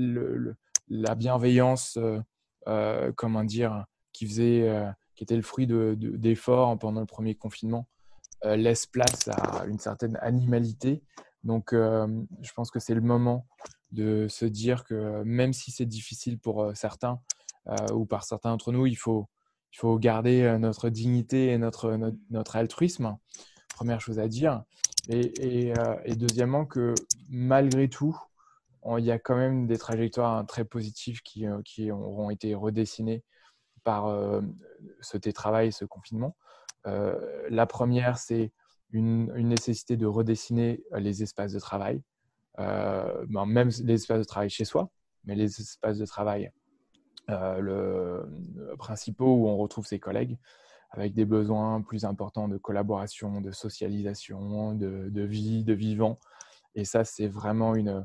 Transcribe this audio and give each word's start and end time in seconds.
la 0.89 1.15
bienveillance, 1.15 1.97
comment 3.15 3.45
dire, 3.45 3.85
qui 4.13 4.27
faisait 4.27 4.93
qui 5.19 5.25
était 5.25 5.37
le 5.37 5.43
fruit 5.43 5.67
d'efforts 5.67 6.75
de, 6.75 6.79
pendant 6.79 7.01
le 7.01 7.07
premier 7.07 7.35
confinement, 7.35 7.89
euh, 8.45 8.55
laisse 8.55 8.87
place 8.87 9.27
à 9.27 9.65
une 9.67 9.81
certaine 9.81 10.17
animalité. 10.23 11.03
Donc, 11.43 11.73
euh, 11.73 12.07
je 12.41 12.53
pense 12.53 12.71
que 12.71 12.79
c'est 12.79 12.95
le 12.95 13.01
moment 13.01 13.49
de 13.91 14.29
se 14.29 14.45
dire 14.45 14.85
que 14.85 15.25
même 15.25 15.53
si 15.53 15.73
c'est 15.73 15.87
difficile 15.87 16.39
pour 16.39 16.63
euh, 16.63 16.73
certains 16.75 17.21
ou 17.93 18.07
par 18.07 18.25
certains 18.25 18.51
d'entre 18.51 18.73
nous, 18.73 18.87
il 18.87 18.95
faut, 18.95 19.29
il 19.75 19.77
faut 19.77 19.99
garder 19.99 20.57
notre 20.59 20.89
dignité 20.89 21.49
et 21.49 21.59
notre, 21.59 21.99
notre, 22.31 22.57
altruisme. 22.57 23.19
Première 23.75 24.01
chose 24.01 24.19
à 24.19 24.27
dire. 24.27 24.63
Et, 25.11 25.75
deuxièmement, 26.17 26.65
que 26.65 26.95
malgré 27.29 27.91
tout, 27.91 28.19
il 28.97 29.05
y 29.05 29.11
a 29.11 29.19
quand 29.19 29.37
même 29.37 29.67
des 29.67 29.77
trajectoires 29.77 30.47
très 30.47 30.65
positives 30.65 31.21
qui, 31.21 31.45
qui 31.67 31.91
auront 31.91 32.31
été 32.31 32.55
redessinées 32.55 33.23
par 33.89 34.09
euh, 34.09 34.43
ce 35.01 35.17
télétravail, 35.17 35.73
ce 35.73 35.87
confinement. 35.87 36.37
Euh, 36.87 37.19
la 37.49 37.65
première, 37.65 38.19
c'est 38.19 38.53
une, 38.91 39.33
nécessité 39.33 39.97
de 39.97 40.05
redessiner 40.05 40.85
les 40.93 41.23
espaces 41.23 41.53
de 41.53 41.59
travail, 41.59 42.03
euh, 42.59 43.25
ben, 43.31 43.47
même 43.47 43.71
les 43.83 43.95
espaces 43.95 44.19
de 44.19 44.25
travail 44.25 44.51
chez 44.51 44.67
soi, 44.67 44.91
mais 45.25 45.35
les 45.35 45.59
espaces 45.59 45.97
de 45.97 46.05
travail 46.05 46.53
le, 47.29 48.27
principaux 48.77 49.35
où 49.37 49.49
on 49.49 49.57
retrouve 49.57 49.87
ses 49.87 49.99
collègues 49.99 50.37
avec 50.91 51.15
des 51.15 51.25
besoins 51.25 51.81
plus 51.81 52.05
importants 52.05 52.49
de 52.49 52.59
collaboration, 52.59 53.41
de 53.41 53.53
socialisation, 53.53 54.75
de, 54.75 55.23
vie, 55.23 55.65
de 55.65 55.73
vivant. 55.73 56.19
Et 56.75 56.85
ça, 56.85 57.05
c'est 57.05 57.27
vraiment 57.27 57.75
une. 57.75 58.05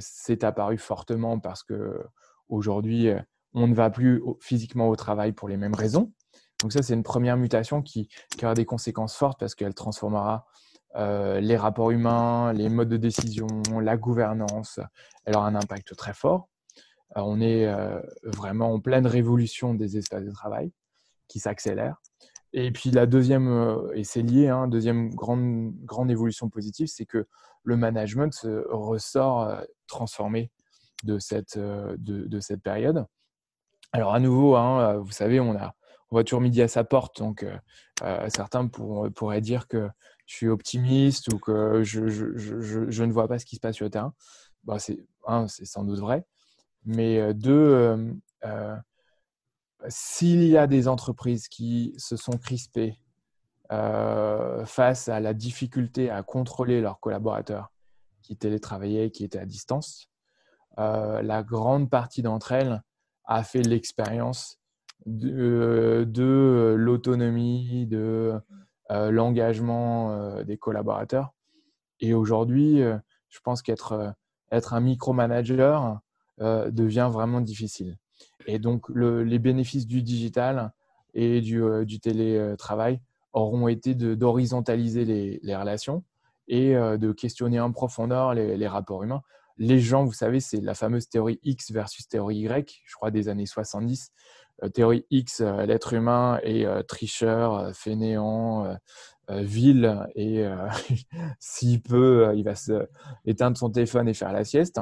c'est 0.00 0.42
apparu 0.42 0.78
fortement 0.78 1.38
parce 1.38 1.62
que 1.62 2.04
aujourd'hui, 2.48 3.12
on 3.54 3.66
ne 3.66 3.74
va 3.74 3.90
plus 3.90 4.22
physiquement 4.40 4.88
au 4.88 4.96
travail 4.96 5.32
pour 5.32 5.48
les 5.48 5.56
mêmes 5.56 5.74
raisons. 5.74 6.12
Donc 6.60 6.72
ça, 6.72 6.82
c'est 6.82 6.94
une 6.94 7.02
première 7.02 7.36
mutation 7.36 7.82
qui, 7.82 8.08
aura 8.42 8.54
des 8.54 8.66
conséquences 8.66 9.16
fortes 9.16 9.40
parce 9.40 9.54
qu'elle 9.54 9.74
transformera 9.74 10.46
euh, 10.96 11.40
les 11.40 11.56
rapports 11.56 11.90
humains, 11.90 12.52
les 12.52 12.68
modes 12.68 12.88
de 12.88 12.96
décision, 12.96 13.46
la 13.80 13.96
gouvernance. 13.96 14.80
Elle 15.24 15.36
aura 15.36 15.46
un 15.46 15.54
impact 15.54 15.96
très 15.96 16.12
fort. 16.12 16.48
Euh, 17.16 17.22
on 17.24 17.40
est 17.40 17.66
euh, 17.66 18.00
vraiment 18.24 18.72
en 18.72 18.80
pleine 18.80 19.06
révolution 19.06 19.74
des 19.74 19.96
espaces 19.96 20.24
de 20.24 20.32
travail 20.32 20.72
qui 21.28 21.38
s'accélèrent. 21.38 22.00
Et 22.52 22.72
puis 22.72 22.90
la 22.90 23.06
deuxième, 23.06 23.78
et 23.94 24.02
c'est 24.02 24.22
lié, 24.22 24.48
hein, 24.48 24.66
deuxième 24.66 25.14
grande, 25.14 25.72
grande 25.84 26.10
évolution 26.10 26.48
positive, 26.48 26.88
c'est 26.88 27.06
que 27.06 27.28
le 27.62 27.76
management 27.76 28.32
ressort 28.68 29.62
transformé 29.86 30.50
de 31.04 31.20
cette, 31.20 31.56
de 31.56 32.40
cette 32.40 32.60
période. 32.60 33.06
Alors 33.92 34.14
à 34.14 34.20
nouveau, 34.20 34.56
hein, 34.56 34.98
vous 34.98 35.10
savez, 35.10 35.40
on 35.40 35.56
a, 35.56 35.74
voit 36.10 36.24
toujours 36.24 36.40
midi 36.40 36.62
à 36.62 36.68
sa 36.68 36.84
porte. 36.84 37.18
Donc, 37.18 37.46
certains 38.28 38.68
pourraient 38.68 39.40
dire 39.40 39.68
que 39.68 39.88
je 40.26 40.36
suis 40.36 40.48
optimiste 40.48 41.32
ou 41.32 41.38
que 41.38 41.82
je, 41.82 43.02
ne 43.02 43.12
vois 43.12 43.28
pas 43.28 43.38
ce 43.38 43.46
qui 43.46 43.56
se 43.56 43.60
passe 43.60 43.76
sur 43.76 43.84
le 43.84 43.90
terrain. 43.90 44.14
Bah, 44.64 44.78
c'est 44.78 45.06
sans 45.64 45.84
doute 45.84 45.98
vrai. 45.98 46.24
Mais 46.84 47.34
deux, 47.34 48.20
s'il 49.88 50.44
y 50.44 50.56
a 50.56 50.66
des 50.66 50.88
entreprises 50.88 51.48
qui 51.48 51.94
se 51.98 52.16
sont 52.16 52.38
crispées 52.38 52.98
face 53.68 55.08
à 55.08 55.20
la 55.20 55.34
difficulté 55.34 56.10
à 56.10 56.22
contrôler 56.22 56.80
leurs 56.80 57.00
collaborateurs 57.00 57.72
qui 58.22 58.36
télétravaillaient, 58.36 59.10
qui 59.10 59.24
étaient 59.24 59.38
à 59.38 59.46
distance, 59.46 60.10
la 60.76 61.42
grande 61.42 61.90
partie 61.90 62.22
d'entre 62.22 62.52
elles 62.52 62.82
a 63.30 63.44
fait 63.44 63.62
l'expérience 63.62 64.58
de, 65.06 66.04
de 66.06 66.74
l'autonomie, 66.76 67.86
de 67.86 68.38
l'engagement 68.90 70.42
des 70.42 70.58
collaborateurs. 70.58 71.32
Et 72.00 72.12
aujourd'hui, 72.12 72.82
je 73.28 73.40
pense 73.44 73.62
qu'être 73.62 74.14
être 74.50 74.74
un 74.74 74.80
micromanager 74.80 76.00
devient 76.38 77.08
vraiment 77.10 77.40
difficile. 77.40 77.98
Et 78.46 78.58
donc, 78.58 78.88
les 78.88 79.38
bénéfices 79.38 79.86
du 79.86 80.02
digital 80.02 80.72
et 81.14 81.40
du, 81.40 82.00
télétravail 82.00 83.00
auront 83.32 83.68
été 83.68 83.94
d'horizontaliser 83.94 85.04
les, 85.04 85.56
relations 85.56 86.02
et 86.48 86.74
de 86.74 87.12
questionner 87.12 87.60
en 87.60 87.70
profondeur 87.70 88.34
les 88.34 88.66
rapports 88.66 89.04
humains 89.04 89.22
les 89.60 89.78
gens, 89.78 90.04
vous 90.04 90.14
savez, 90.14 90.40
c'est 90.40 90.62
la 90.62 90.74
fameuse 90.74 91.10
théorie 91.10 91.38
X 91.42 91.70
versus 91.70 92.08
théorie 92.08 92.38
Y, 92.38 92.80
je 92.82 92.94
crois 92.94 93.10
des 93.10 93.28
années 93.28 93.44
70. 93.44 94.10
Euh, 94.62 94.70
théorie 94.70 95.04
X, 95.10 95.42
euh, 95.42 95.66
l'être 95.66 95.92
humain 95.92 96.40
est 96.42 96.64
euh, 96.64 96.82
tricheur, 96.82 97.70
fainéant, 97.76 98.74
vil, 99.28 100.08
et 100.16 100.44
s'il 101.38 101.82
peut, 101.82 102.32
il 102.34 102.42
va 102.42 102.56
se 102.56 102.88
éteindre 103.26 103.56
son 103.56 103.70
téléphone 103.70 104.08
et 104.08 104.14
faire 104.14 104.32
la 104.32 104.44
sieste. 104.44 104.80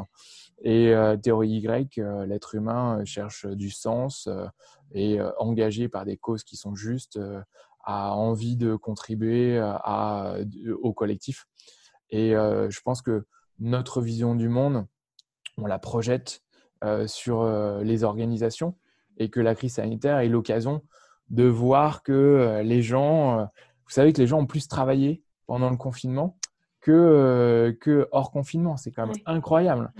Et 0.63 0.95
théorie 1.23 1.51
Y, 1.51 1.99
l'être 2.27 2.55
humain 2.55 3.05
cherche 3.05 3.45
du 3.45 3.69
sens 3.69 4.27
et 4.93 5.19
engagé 5.37 5.91
par 5.91 6.07
des 6.07 6.17
causes 6.17 6.45
qui 6.45 6.57
sont 6.57 6.75
justes, 6.75 7.21
a 7.85 8.15
envie 8.15 8.57
de 8.57 8.75
contribuer 8.75 9.61
au 10.81 10.95
collectif. 10.95 11.47
Et 12.09 12.31
je 12.31 12.81
pense 12.81 13.03
que 13.03 13.27
notre 13.59 14.01
vision 14.01 14.35
du 14.35 14.49
monde, 14.49 14.87
on 15.57 15.67
la 15.67 15.79
projette 15.79 16.43
euh, 16.85 17.07
sur 17.07 17.41
euh, 17.41 17.83
les 17.83 18.05
organisations 18.05 18.77
et 19.17 19.31
que 19.31 19.41
la 19.41 19.55
crise 19.55 19.75
sanitaire 19.75 20.19
est 20.19 20.29
l'occasion 20.29 20.83
de 21.29 21.45
voir 21.45 22.03
que 22.03 22.13
euh, 22.13 22.63
les 22.63 22.83
gens, 22.83 23.39
vous 23.85 23.91
savez 23.91 24.13
que 24.13 24.21
les 24.21 24.27
gens 24.27 24.41
ont 24.41 24.47
plus 24.47 24.69
travaillé 24.69 25.23
pendant 25.47 25.71
le 25.71 25.77
confinement 25.77 26.39
que, 26.81 27.77
que 27.81 28.09
hors 28.13 28.31
confinement. 28.31 28.77
C'est 28.77 28.93
quand 28.93 29.07
même 29.07 29.17
incroyable. 29.27 29.93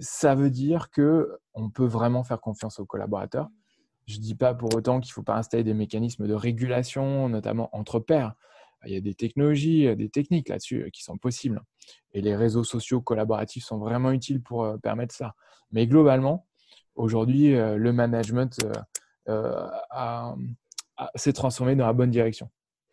Ça 0.00 0.34
veut 0.34 0.50
dire 0.50 0.90
que 0.90 1.38
on 1.54 1.68
peut 1.68 1.84
vraiment 1.84 2.22
faire 2.22 2.40
confiance 2.40 2.78
aux 2.78 2.86
collaborateurs. 2.86 3.48
Je 4.06 4.16
ne 4.16 4.22
dis 4.22 4.36
pas 4.36 4.54
pour 4.54 4.74
autant 4.74 5.00
qu'il 5.00 5.10
ne 5.10 5.14
faut 5.14 5.22
pas 5.22 5.36
installer 5.36 5.64
des 5.64 5.74
mécanismes 5.74 6.26
de 6.26 6.34
régulation, 6.34 7.28
notamment 7.28 7.68
entre 7.72 7.98
pairs. 7.98 8.34
Il 8.86 8.92
y 8.92 8.96
a 8.96 9.00
des 9.00 9.14
technologies, 9.14 9.94
des 9.96 10.08
techniques 10.08 10.48
là-dessus 10.48 10.90
qui 10.92 11.02
sont 11.02 11.18
possibles. 11.18 11.62
Et 12.12 12.20
les 12.20 12.36
réseaux 12.36 12.64
sociaux 12.64 13.00
collaboratifs 13.00 13.64
sont 13.64 13.78
vraiment 13.78 14.10
utiles 14.12 14.42
pour 14.42 14.64
euh, 14.64 14.76
permettre 14.78 15.14
ça. 15.14 15.34
Mais 15.70 15.86
globalement, 15.86 16.46
aujourd'hui, 16.94 17.54
euh, 17.54 17.76
le 17.76 17.92
management 17.92 18.58
euh, 19.28 19.66
s'est 21.14 21.32
transformé 21.32 21.76
dans 21.76 21.86
la 21.86 21.92
bonne 21.92 22.10
direction. 22.10 22.50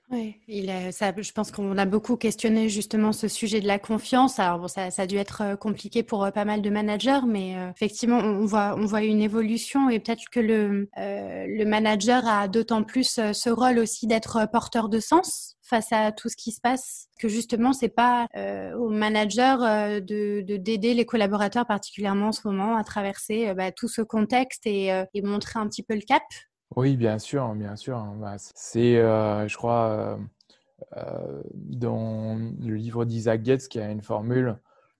Oui, 0.10 0.38
il 0.48 0.72
ça, 0.94 1.14
je 1.18 1.32
pense 1.34 1.52
qu'on 1.52 1.78
a 1.78 1.86
beaucoup 1.86 2.16
questionné 2.16 2.70
justement 2.70 3.12
ce 3.12 3.28
sujet 3.28 3.60
de 3.60 3.68
la 3.68 3.78
confiance. 3.78 4.40
Alors 4.40 4.58
bon, 4.58 4.70
ça, 4.70 4.90
ça 4.90 5.02
a 5.02 5.06
dû 5.06 5.18
être 5.18 5.58
compliqué 5.60 6.02
pour 6.02 6.32
pas 6.34 6.46
mal 6.46 6.62
de 6.62 6.70
managers, 6.70 7.20
mais 7.28 7.56
effectivement, 7.76 8.20
on 8.20 8.46
voit, 8.46 8.76
on 8.78 8.86
voit 8.86 9.04
une 9.04 9.22
évolution 9.22 9.90
et 9.90 10.00
peut-être 10.00 10.30
que 10.32 10.40
le, 10.40 10.90
le 10.96 11.64
manager 11.66 12.26
a 12.26 12.48
d'autant 12.48 12.84
plus 12.84 13.20
ce 13.34 13.50
rôle 13.50 13.80
aussi 13.80 14.08
d'être 14.08 14.50
porteur 14.50 14.88
de 14.88 15.02
sens 15.02 15.58
face 15.68 15.92
à 15.92 16.12
tout 16.12 16.30
ce 16.30 16.38
qui 16.38 16.52
se 16.52 16.62
passe 16.62 17.08
que 17.20 17.28
justement 17.28 17.74
c'est 17.74 17.90
pas 17.90 18.28
euh, 18.36 18.74
au 18.76 18.90
manager 18.90 19.64
euh, 19.64 20.00
de 20.00 20.42
d'aider 20.42 20.94
les 20.94 21.06
collaborateurs 21.06 21.66
particulièrement 21.66 22.28
en 22.28 22.32
ce 22.32 22.48
moment 22.48 22.78
à 22.78 22.84
traverser 22.84 23.50
euh, 23.50 23.54
bah, 23.54 23.72
tout 23.72 23.88
ce 23.88 24.02
contexte 24.02 24.66
et, 24.66 24.88
et, 25.14 25.22
montrer 25.22 25.60
un 25.60 25.68
petit 25.68 25.84
peu 25.84 25.96
le 25.96 26.02
cap 26.02 26.24
oui 26.76 26.98
bien 26.98 27.20
sûr 27.20 27.54
bien 27.56 27.76
sûr 27.76 28.02
bah, 28.20 28.36
c'est 28.38 28.96
je 28.96 29.56
crois 29.56 30.20
dans 31.54 32.38
le 32.60 32.76
livre 32.76 33.06
d'Isaac 33.06 33.44
Getz 33.44 33.68
qui 33.68 33.80
a 33.80 33.90
une 33.90 34.02
formule 34.02 34.58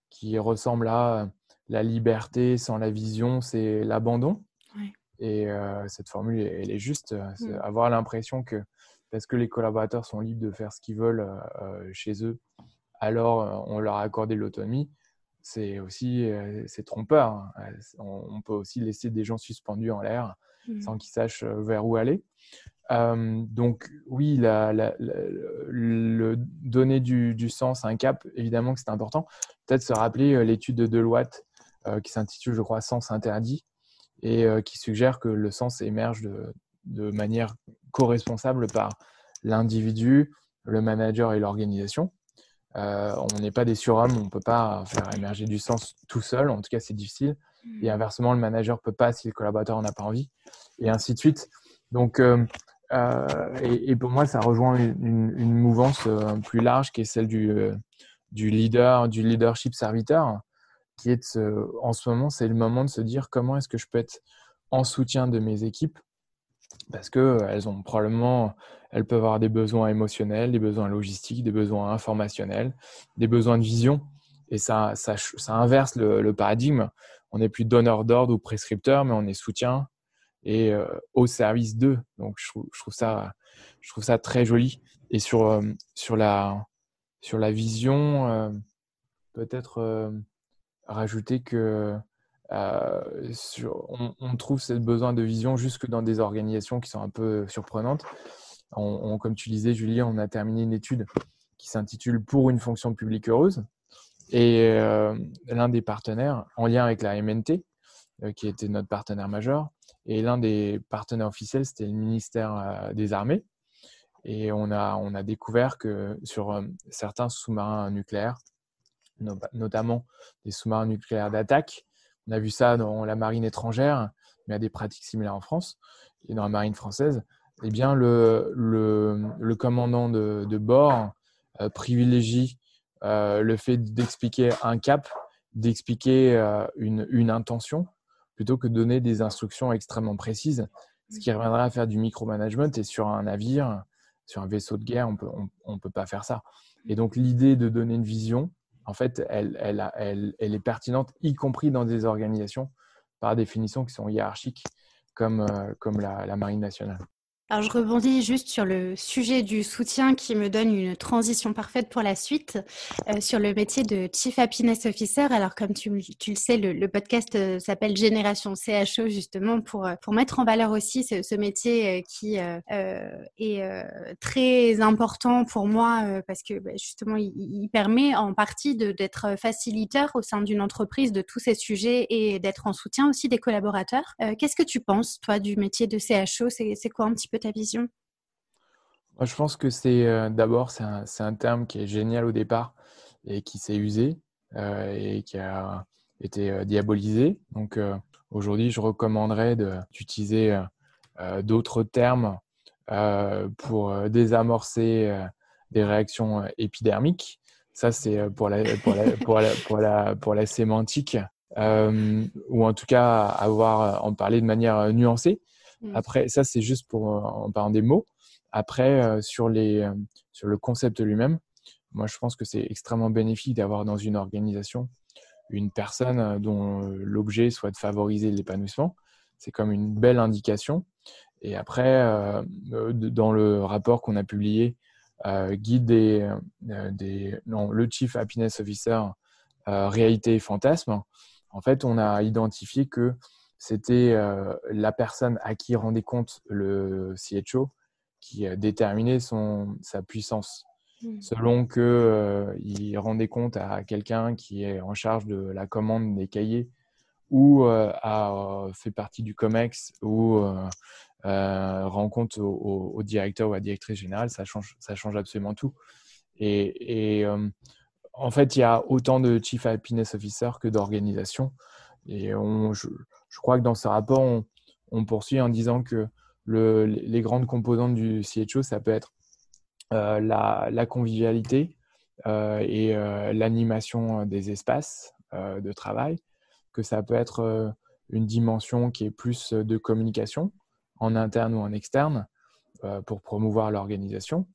qui 0.10 0.40
ressemble 0.40 0.88
à 0.88 1.30
la 1.70 1.84
liberté 1.84 2.58
sans 2.58 2.78
la 2.78 2.90
vision 2.90 3.42
c'est 3.42 3.84
l'abandon 3.84 4.44
et 5.20 5.48
cette 5.88 6.10
formule 6.10 6.40
elle 6.40 6.72
est 6.72 6.80
juste 6.80 7.16
c'est 7.36 7.50
mm. 7.50 7.62
avoir 7.62 7.90
l'impression 7.90 8.44
que 8.44 8.64
parce 9.12 9.26
que 9.26 9.36
les 9.36 9.50
collaborateurs 9.50 10.06
sont 10.06 10.20
libres 10.20 10.42
de 10.42 10.52
faire 10.52 10.74
ce 10.74 10.82
qu'ils 10.82 10.98
veulent 10.98 11.22
euh, 11.22 11.40
euh, 11.62 11.90
chez 11.94 12.24
eux, 12.24 12.40
alors 13.00 13.42
euh, 13.42 13.64
on 13.68 13.80
leur 13.80 13.96
a 13.96 14.02
accordé 14.02 14.36
l'autonomie. 14.36 14.90
C'est 15.42 15.80
aussi 15.80 16.30
c'est 16.66 16.84
trompeur. 16.84 17.32
Hein. 17.32 17.72
On, 18.00 18.42
peut 18.42 18.52
aussi 18.52 18.82
laisser 18.82 19.10
des 19.10 19.24
gens 19.24 19.38
suspendus 19.38 19.92
en 19.92 20.02
l'air 20.02 20.36
mmh. 20.68 20.82
sans 20.82 20.98
qu'ils 20.98 21.12
sachent 21.12 21.44
vers 21.44 21.86
où 21.86 21.96
aller. 21.96 22.24
donc 22.90 23.90
oui, 24.08 24.40
donner 26.62 27.00
du, 27.00 27.50
sens 27.50 27.86
un 27.86 27.98
cap, 27.98 28.26
évidemment 28.36 28.74
que 28.74 28.80
c'est 28.80 28.90
important. 28.90 29.28
Peut-être 29.66 29.84
se 29.84 29.94
rappeler 29.94 30.46
l'étude 30.46 30.76
de 30.76 30.88
Deloitte 30.88 31.44
qui 32.04 32.12
s'intitule, 32.12 32.54
je 32.54 32.62
crois, 32.62 32.82
Sens 32.82 33.12
interdit 33.12 33.66
et 34.24 34.46
qui 34.66 34.78
suggère 34.78 35.20
que 35.20 35.30
le 35.30 35.52
sens 35.52 35.82
émerge 35.82 36.22
de, 36.22 36.54
de 36.86 37.12
manière 37.12 37.54
co-responsable 37.92 38.68
par 38.68 38.90
l'individu, 39.44 40.32
le 40.64 40.82
manager 40.82 41.34
et 41.34 41.40
l'organisation. 41.40 42.12
Euh, 42.76 43.16
on 43.18 43.40
n'est 43.40 43.52
pas 43.52 43.66
des 43.66 43.76
surhommes, 43.76 44.16
on 44.18 44.26
ne 44.26 44.30
peut 44.30 44.42
pas 44.44 44.84
faire 44.86 45.10
émerger 45.16 45.46
du 45.46 45.58
sens 45.58 45.96
tout 46.08 46.22
seul, 46.22 46.50
en 46.50 46.58
tout 46.58 46.70
cas 46.70 46.80
c'est 46.80 46.94
difficile. 46.94 47.36
Et 47.82 47.90
inversement, 47.90 48.34
le 48.34 48.40
manager 48.40 48.80
peut 48.80 48.92
pas 48.92 49.14
si 49.14 49.28
le 49.28 49.34
collaborateur 49.34 49.82
n'a 49.82 49.92
pas 49.92 50.04
envie, 50.04 50.30
et 50.80 50.90
ainsi 50.90 51.14
de 51.14 51.20
suite. 51.20 51.50
Donc, 51.92 52.20
euh, 52.20 52.46
euh, 52.94 53.56
et, 53.62 53.96
pour 53.96 54.10
moi, 54.10 54.26
ça 54.26 54.40
rejoint 54.40 54.78
une, 54.78 55.54
mouvance 55.54 56.08
plus 56.46 56.62
large 56.62 56.92
qui 56.92 57.02
est 57.02 57.06
celle 57.06 57.28
du, 57.28 57.54
du 58.32 58.50
leader, 58.50 59.10
du 59.10 59.24
leadership 59.24 59.76
serviteur, 59.76 60.42
qui 60.98 61.12
est 61.12 61.38
en 61.82 61.94
ce 61.94 62.10
moment, 62.10 62.30
c'est 62.30 62.48
le 62.48 62.56
moment 62.56 62.84
de 62.84 62.90
se 62.90 63.02
dire 63.02 63.30
comment 63.30 63.58
est-ce 63.58 63.68
que 63.68 63.78
je 63.78 63.88
peux 63.92 64.00
être 64.00 64.20
en 64.72 64.84
soutien 64.84 65.28
de 65.28 65.40
mes 65.40 65.64
équipes 65.64 66.00
parce 66.92 67.10
qu'elles 67.10 67.68
ont 67.68 67.82
probablement, 67.82 68.56
elles 68.92 69.06
peuvent 69.06 69.24
avoir 69.24 69.40
des 69.40 69.50
besoins 69.50 69.90
émotionnels, 69.90 70.52
des 70.52 70.60
besoins 70.60 70.88
logistiques, 70.88 71.44
des 71.44 71.52
besoins 71.52 71.92
informationnels, 71.92 72.74
des 73.18 73.28
besoins 73.28 73.58
de 73.58 73.64
vision. 73.64 74.02
Et 74.50 74.58
ça, 74.58 74.94
ça 74.96 75.16
inverse 75.56 75.96
le, 75.96 76.32
paradigme. 76.34 76.90
On 77.32 77.40
n'est 77.40 77.50
plus 77.50 77.66
donneur 77.66 78.06
d'ordre 78.06 78.34
ou 78.34 78.40
prescripteur, 78.40 79.06
mais 79.06 79.14
on 79.14 79.26
est 79.26 79.34
soutien 79.34 79.88
et 80.44 80.74
euh, 80.74 80.88
au 81.14 81.28
service 81.28 81.76
d'eux. 81.76 82.00
Donc, 82.18 82.38
je 82.40 82.48
trouve, 82.48 82.94
ça, 82.94 83.34
je 83.82 83.92
trouve 83.92 84.04
ça 84.04 84.18
très 84.18 84.46
joli. 84.46 84.82
Et 85.10 85.20
sur, 85.20 85.46
euh, 85.46 85.62
sur, 85.94 86.16
la, 86.16 86.66
sur 87.22 87.38
la 87.38 87.52
vision, 87.52 88.28
euh, 88.28 88.50
peut-être 89.34 90.12
rajouter 90.88 91.42
que 91.42 91.96
on, 92.50 94.38
trouve 94.38 94.62
ce 94.62 94.74
besoin 94.74 95.12
de 95.12 95.22
vision 95.22 95.58
jusque 95.58 95.90
dans 95.90 96.02
des 96.02 96.20
organisations 96.22 96.80
qui 96.80 96.90
sont 96.90 97.02
un 97.02 97.10
peu 97.10 97.46
surprenantes. 97.48 98.06
comme 98.72 99.36
tu 99.36 99.50
disais, 99.50 99.74
Julie, 99.74 100.02
on 100.02 100.18
a 100.18 100.30
terminé 100.30 100.64
une 100.64 100.74
étude 100.74 101.06
qui 101.58 101.68
s'intitule 101.68 102.24
Pour 102.24 102.50
une 102.50 102.60
fonction 102.60 102.94
publique 102.94 103.28
heureuse. 103.28 103.66
Et 104.30 104.62
euh, 104.62 105.18
l'un 105.48 105.70
des 105.70 105.82
partenaires, 105.82 106.46
en 106.58 106.68
lien 106.68 106.84
avec 106.84 107.02
la 107.02 107.22
MNT, 107.22 107.64
euh, 108.24 108.32
qui 108.34 108.48
était 108.48 108.68
notre 108.68 108.88
partenaire 108.88 109.28
majeur, 109.28 109.70
et 110.06 110.22
l'un 110.22 110.38
des 110.38 110.80
partenaires 110.90 111.28
officiels, 111.28 111.66
c'était 111.66 111.86
le 111.86 111.94
ministère 111.94 112.92
des 112.94 113.12
Armées. 113.12 113.44
Et 114.24 114.52
on 114.52 114.72
a, 114.72 114.96
on 114.96 115.14
a 115.14 115.24
découvert 115.24 115.78
que 115.78 116.18
sur 116.24 116.64
certains 116.90 117.30
sous-marins 117.30 117.92
nucléaires, 117.92 118.38
notamment 119.54 120.06
des 120.46 120.52
sous-marins 120.52 120.86
nucléaires 120.86 121.30
d'attaque, 121.30 121.86
on 122.28 122.32
a 122.32 122.40
vu 122.40 122.50
ça 122.50 122.78
dans 122.78 123.06
la 123.06 123.16
marine 123.16 123.44
étrangère, 123.44 124.10
mais 124.48 124.56
à 124.56 124.60
des 124.60 124.70
pratiques 124.70 125.06
similaires 125.06 125.36
en 125.36 125.42
France 125.42 125.78
et 126.28 126.34
dans 126.34 126.44
la 126.44 126.50
marine 126.50 126.76
française. 126.76 127.24
Eh 127.64 127.70
bien, 127.70 127.96
le, 127.96 128.54
le, 128.56 129.56
commandant 129.56 130.10
de, 130.10 130.58
bord 130.58 131.14
euh, 131.62 131.70
privilégie 131.70 132.60
euh, 133.04 133.42
le 133.42 133.58
fait 133.58 133.78
d'expliquer 133.78 134.50
un 134.64 134.78
cap, 134.78 135.10
d'expliquer 135.54 136.36
euh, 136.36 136.68
une, 136.76 137.08
une, 137.10 137.30
intention, 137.30 137.88
plutôt 138.36 138.58
que 138.58 138.68
de 138.68 138.74
donner 138.74 139.02
des 139.02 139.22
instructions 139.22 139.72
extrêmement 139.74 140.16
précises 140.16 140.68
ce 141.10 141.20
qui 141.20 141.32
reviendrait 141.32 141.64
à 141.64 141.70
faire 141.70 141.88
du 141.88 141.98
micromanagement. 141.98 142.72
Et 142.76 142.84
sur 142.84 143.08
un 143.08 143.24
navire, 143.24 143.84
sur 144.26 144.42
un 144.42 144.48
vaisseau 144.48 144.78
de 144.78 144.84
guerre, 144.84 145.08
on 145.08 145.16
peut, 145.16 145.28
ne 145.28 145.46
on, 145.66 145.80
peut 145.80 145.90
pas 145.90 146.06
faire 146.06 146.24
ça. 146.24 146.44
Et 146.88 146.96
donc, 146.96 147.16
l'idée 147.16 147.56
de 147.56 147.70
donner 147.70 147.96
une 147.96 148.04
vision, 148.04 148.52
en 148.86 148.94
fait, 148.94 149.26
elle, 149.30 149.58
elle, 149.60 149.92
elle, 149.96 150.36
elle, 150.40 150.54
est 150.54 150.60
pertinente, 150.60 151.14
y 151.22 151.34
compris 151.34 151.72
dans 151.72 151.86
des 151.86 152.06
organisations, 152.06 152.70
par 153.20 153.36
définition, 153.36 153.86
qui 153.86 153.94
sont 153.94 154.08
hiérarchiques, 154.08 154.64
comme, 155.14 155.42
euh, 155.42 155.74
comme 155.80 156.00
la, 156.00 156.26
la 156.26 156.36
Marine 156.36 156.60
nationale. 156.60 157.00
Alors, 157.50 157.64
je 157.64 157.72
rebondis 157.72 158.24
juste 158.24 158.50
sur 158.50 158.66
le 158.66 158.98
sujet 158.98 159.42
du 159.42 159.64
soutien 159.64 160.16
qui 160.16 160.36
me 160.36 160.50
donne 160.50 160.76
une 160.76 160.98
transition 160.98 161.54
parfaite 161.54 161.88
pour 161.88 162.02
la 162.02 162.14
suite 162.14 162.60
euh, 163.08 163.22
sur 163.22 163.40
le 163.40 163.54
métier 163.54 163.84
de 163.84 164.10
Chief 164.14 164.38
Happiness 164.38 164.86
Officer. 164.86 165.28
Alors, 165.32 165.56
comme 165.56 165.72
tu, 165.72 165.90
tu 166.20 166.32
le 166.32 166.36
sais, 166.36 166.58
le, 166.58 166.74
le 166.74 166.88
podcast 166.90 167.36
euh, 167.36 167.58
s'appelle 167.60 167.96
Génération 167.96 168.54
CHO 168.54 169.08
justement 169.08 169.62
pour, 169.62 169.86
euh, 169.86 169.96
pour 170.02 170.12
mettre 170.12 170.40
en 170.40 170.44
valeur 170.44 170.72
aussi 170.72 171.06
ce, 171.06 171.24
ce 171.24 171.36
métier 171.36 172.04
qui 172.04 172.36
est 172.36 174.18
très 174.20 174.82
important 174.82 175.46
pour 175.46 175.68
moi 175.68 176.22
parce 176.28 176.44
que 176.44 176.60
bah, 176.60 176.72
justement, 176.74 177.16
il, 177.16 177.32
il, 177.38 177.70
permet 177.70 178.14
en 178.14 178.34
partie 178.34 178.76
d'être 178.76 179.38
facilitateur 179.40 180.12
au 180.16 180.22
sein 180.22 180.42
d'une 180.42 180.60
entreprise 180.60 181.14
de 181.14 181.22
tous 181.22 181.40
ces 181.40 181.56
sujets 181.56 182.08
et 182.10 182.40
d'être 182.40 182.68
en 182.68 182.74
soutien 182.74 183.10
aussi 183.10 183.30
des 183.30 183.38
collaborateurs. 183.38 184.16
Qu'est-ce 184.38 184.56
que 184.56 184.64
tu 184.64 184.82
penses, 184.82 185.20
toi, 185.22 185.40
du 185.40 185.56
métier 185.56 185.88
de 185.88 185.98
CHO 185.98 186.50
C'est 186.50 186.90
quoi 186.90 187.06
un 187.06 187.14
petit 187.14 187.30
peu 187.30 187.37
ta 187.38 187.52
vision? 187.52 187.88
Je 189.22 189.36
pense 189.36 189.58
que 189.58 189.70
c'est 189.70 190.06
euh, 190.06 190.30
d'abord, 190.30 190.70
c'est 190.70 190.84
un, 190.84 191.04
un, 191.20 191.34
terme 191.34 191.66
qui 191.66 191.80
est 191.80 191.88
génial 191.88 192.26
au 192.26 192.32
départ 192.32 192.74
et 193.26 193.42
qui 193.42 193.58
s'est 193.58 193.76
usé 193.76 194.20
euh, 194.56 194.94
et 194.96 195.24
qui 195.24 195.38
a 195.40 195.86
été 196.22 196.52
euh, 196.52 196.66
diabolisé. 196.66 197.40
Donc 197.52 197.80
aujourd'hui, 198.30 198.70
je 198.70 198.80
recommanderais 198.80 199.56
d'utiliser 199.92 200.62
d'autres 201.42 201.84
termes 201.84 202.38
pour 203.58 204.10
désamorcer 204.10 205.26
des 205.72 205.84
réactions 205.84 206.44
épidermiques. 206.58 207.40
Ça, 207.74 207.92
c'est 207.92 208.30
pour 208.32 208.50
la, 208.50 208.64
pour, 208.84 208.94
la, 208.94 209.12
pour, 209.18 209.40
la, 209.40 209.50
pour, 209.66 209.78
la, 209.78 210.16
pour 210.16 210.36
la 210.36 210.46
sémantique, 210.46 211.18
ou 211.56 212.66
en 212.66 212.74
tout 212.74 212.86
cas 212.86 213.26
avoir 213.26 214.04
en 214.06 214.14
parler 214.14 214.42
de 214.42 214.46
manière 214.46 214.94
nuancée. 214.94 215.40
Mmh. 215.82 215.96
Après, 215.96 216.28
ça, 216.28 216.44
c'est 216.44 216.62
juste 216.62 216.88
pour 216.88 217.16
euh, 217.16 217.22
en 217.22 217.52
parlant 217.52 217.70
des 217.70 217.82
mots. 217.82 218.06
Après, 218.52 219.04
euh, 219.04 219.22
sur, 219.22 219.50
les, 219.50 219.82
euh, 219.82 219.94
sur 220.32 220.48
le 220.48 220.58
concept 220.58 221.00
lui-même, 221.00 221.40
moi, 221.94 222.08
je 222.08 222.18
pense 222.18 222.36
que 222.36 222.46
c'est 222.46 222.66
extrêmement 222.70 223.10
bénéfique 223.10 223.56
d'avoir 223.56 223.86
dans 223.86 223.98
une 223.98 224.16
organisation 224.16 224.90
une 225.50 225.72
personne 225.72 226.40
dont 226.40 226.82
l'objet 226.90 227.50
soit 227.52 227.72
de 227.72 227.78
favoriser 227.78 228.32
l'épanouissement. 228.32 228.98
C'est 229.38 229.52
comme 229.52 229.72
une 229.72 229.96
belle 229.96 230.20
indication. 230.20 230.84
Et 231.42 231.56
après, 231.56 232.04
dans 232.66 233.32
le 233.32 233.64
rapport 233.64 234.02
qu'on 234.02 234.18
a 234.18 234.26
publié, 234.26 234.76
guide 235.26 235.86
des, 235.86 236.30
des 236.92 237.40
le 237.46 237.88
Chief 237.90 238.18
Happiness 238.18 238.60
Officer, 238.60 239.04
réalité 239.66 240.36
et 240.36 240.40
fantasme, 240.40 241.02
en 241.52 241.62
fait, 241.62 241.86
on 241.86 241.98
a 241.98 242.22
identifié 242.24 242.86
que 242.86 243.14
c'était 243.58 244.12
euh, 244.14 244.56
la 244.70 244.92
personne 244.92 245.40
à 245.42 245.56
qui 245.56 245.76
rendait 245.76 246.04
compte 246.04 246.42
le 246.48 247.16
CHO 247.16 247.72
qui 248.20 248.48
déterminait 248.58 249.20
son, 249.20 249.78
sa 249.82 250.02
puissance. 250.02 250.66
Mmh. 251.02 251.22
Selon 251.22 251.68
qu'il 251.68 251.82
euh, 251.84 252.54
rendait 252.98 253.28
compte 253.28 253.58
à 253.58 253.84
quelqu'un 253.84 254.36
qui 254.36 254.64
est 254.64 254.82
en 254.82 254.94
charge 254.94 255.26
de 255.26 255.38
la 255.38 255.68
commande 255.68 256.16
des 256.16 256.28
cahiers 256.28 256.70
ou 257.30 257.66
euh, 257.66 257.92
a 258.02 258.68
fait 258.74 258.92
partie 258.92 259.22
du 259.22 259.36
COMEX 259.36 259.94
ou 260.02 260.40
rend 261.24 262.10
compte 262.10 262.38
au, 262.38 263.02
directeur 263.04 263.50
ou 263.50 263.54
à 263.54 263.58
la 263.58 263.62
directrice 263.62 264.00
générale, 264.00 264.30
ça 264.30 264.46
change, 264.46 264.76
ça 264.80 264.96
change 264.96 265.16
absolument 265.16 265.54
tout. 265.54 265.74
Et, 266.40 267.20
et 267.20 267.28
en 268.14 268.32
fait, 268.32 268.56
il 268.56 268.60
y 268.60 268.64
a 268.64 268.84
autant 268.88 269.20
de 269.20 269.40
Chief 269.44 269.66
Happiness 269.66 270.16
Officer 270.16 270.52
que 270.62 270.68
d'organisations. 270.68 271.52
Et 272.08 272.34
on, 272.34 272.74
je, 272.74 272.88
je 273.30 273.40
crois 273.40 273.58
que 273.58 273.64
dans 273.64 273.76
ce 273.76 273.88
rapport, 273.88 274.44
on, 274.92 275.06
poursuit 275.06 275.42
en 275.42 275.50
disant 275.50 275.84
que 275.84 276.08
le, 276.46 276.86
les 276.86 277.22
grandes 277.22 277.46
composantes 277.46 277.96
du 277.96 278.24
CHO, 278.24 278.64
ça 278.64 278.80
peut 278.80 278.92
être 278.92 279.14
euh, 279.94 280.20
la, 280.20 280.70
la, 280.72 280.86
convivialité 280.86 281.78
euh, 282.26 282.60
et 282.60 282.96
euh, 282.96 283.34
l'animation 283.34 284.26
des 284.26 284.52
espaces 284.52 285.14
de 285.34 285.74
travail, 285.74 286.18
que 286.72 286.84
ça 286.84 287.04
peut 287.04 287.14
être 287.14 287.76
une 288.10 288.26
dimension 288.26 288.92
qui 288.92 289.06
est 289.06 289.12
plus 289.12 289.52
de 289.52 289.78
communication 289.78 290.54
en 291.00 291.18
interne 291.18 291.54
ou 291.54 291.60
en 291.60 291.74
externe 291.74 292.28
pour 293.06 293.22
promouvoir 293.22 293.70
l'organisation. 293.70 294.48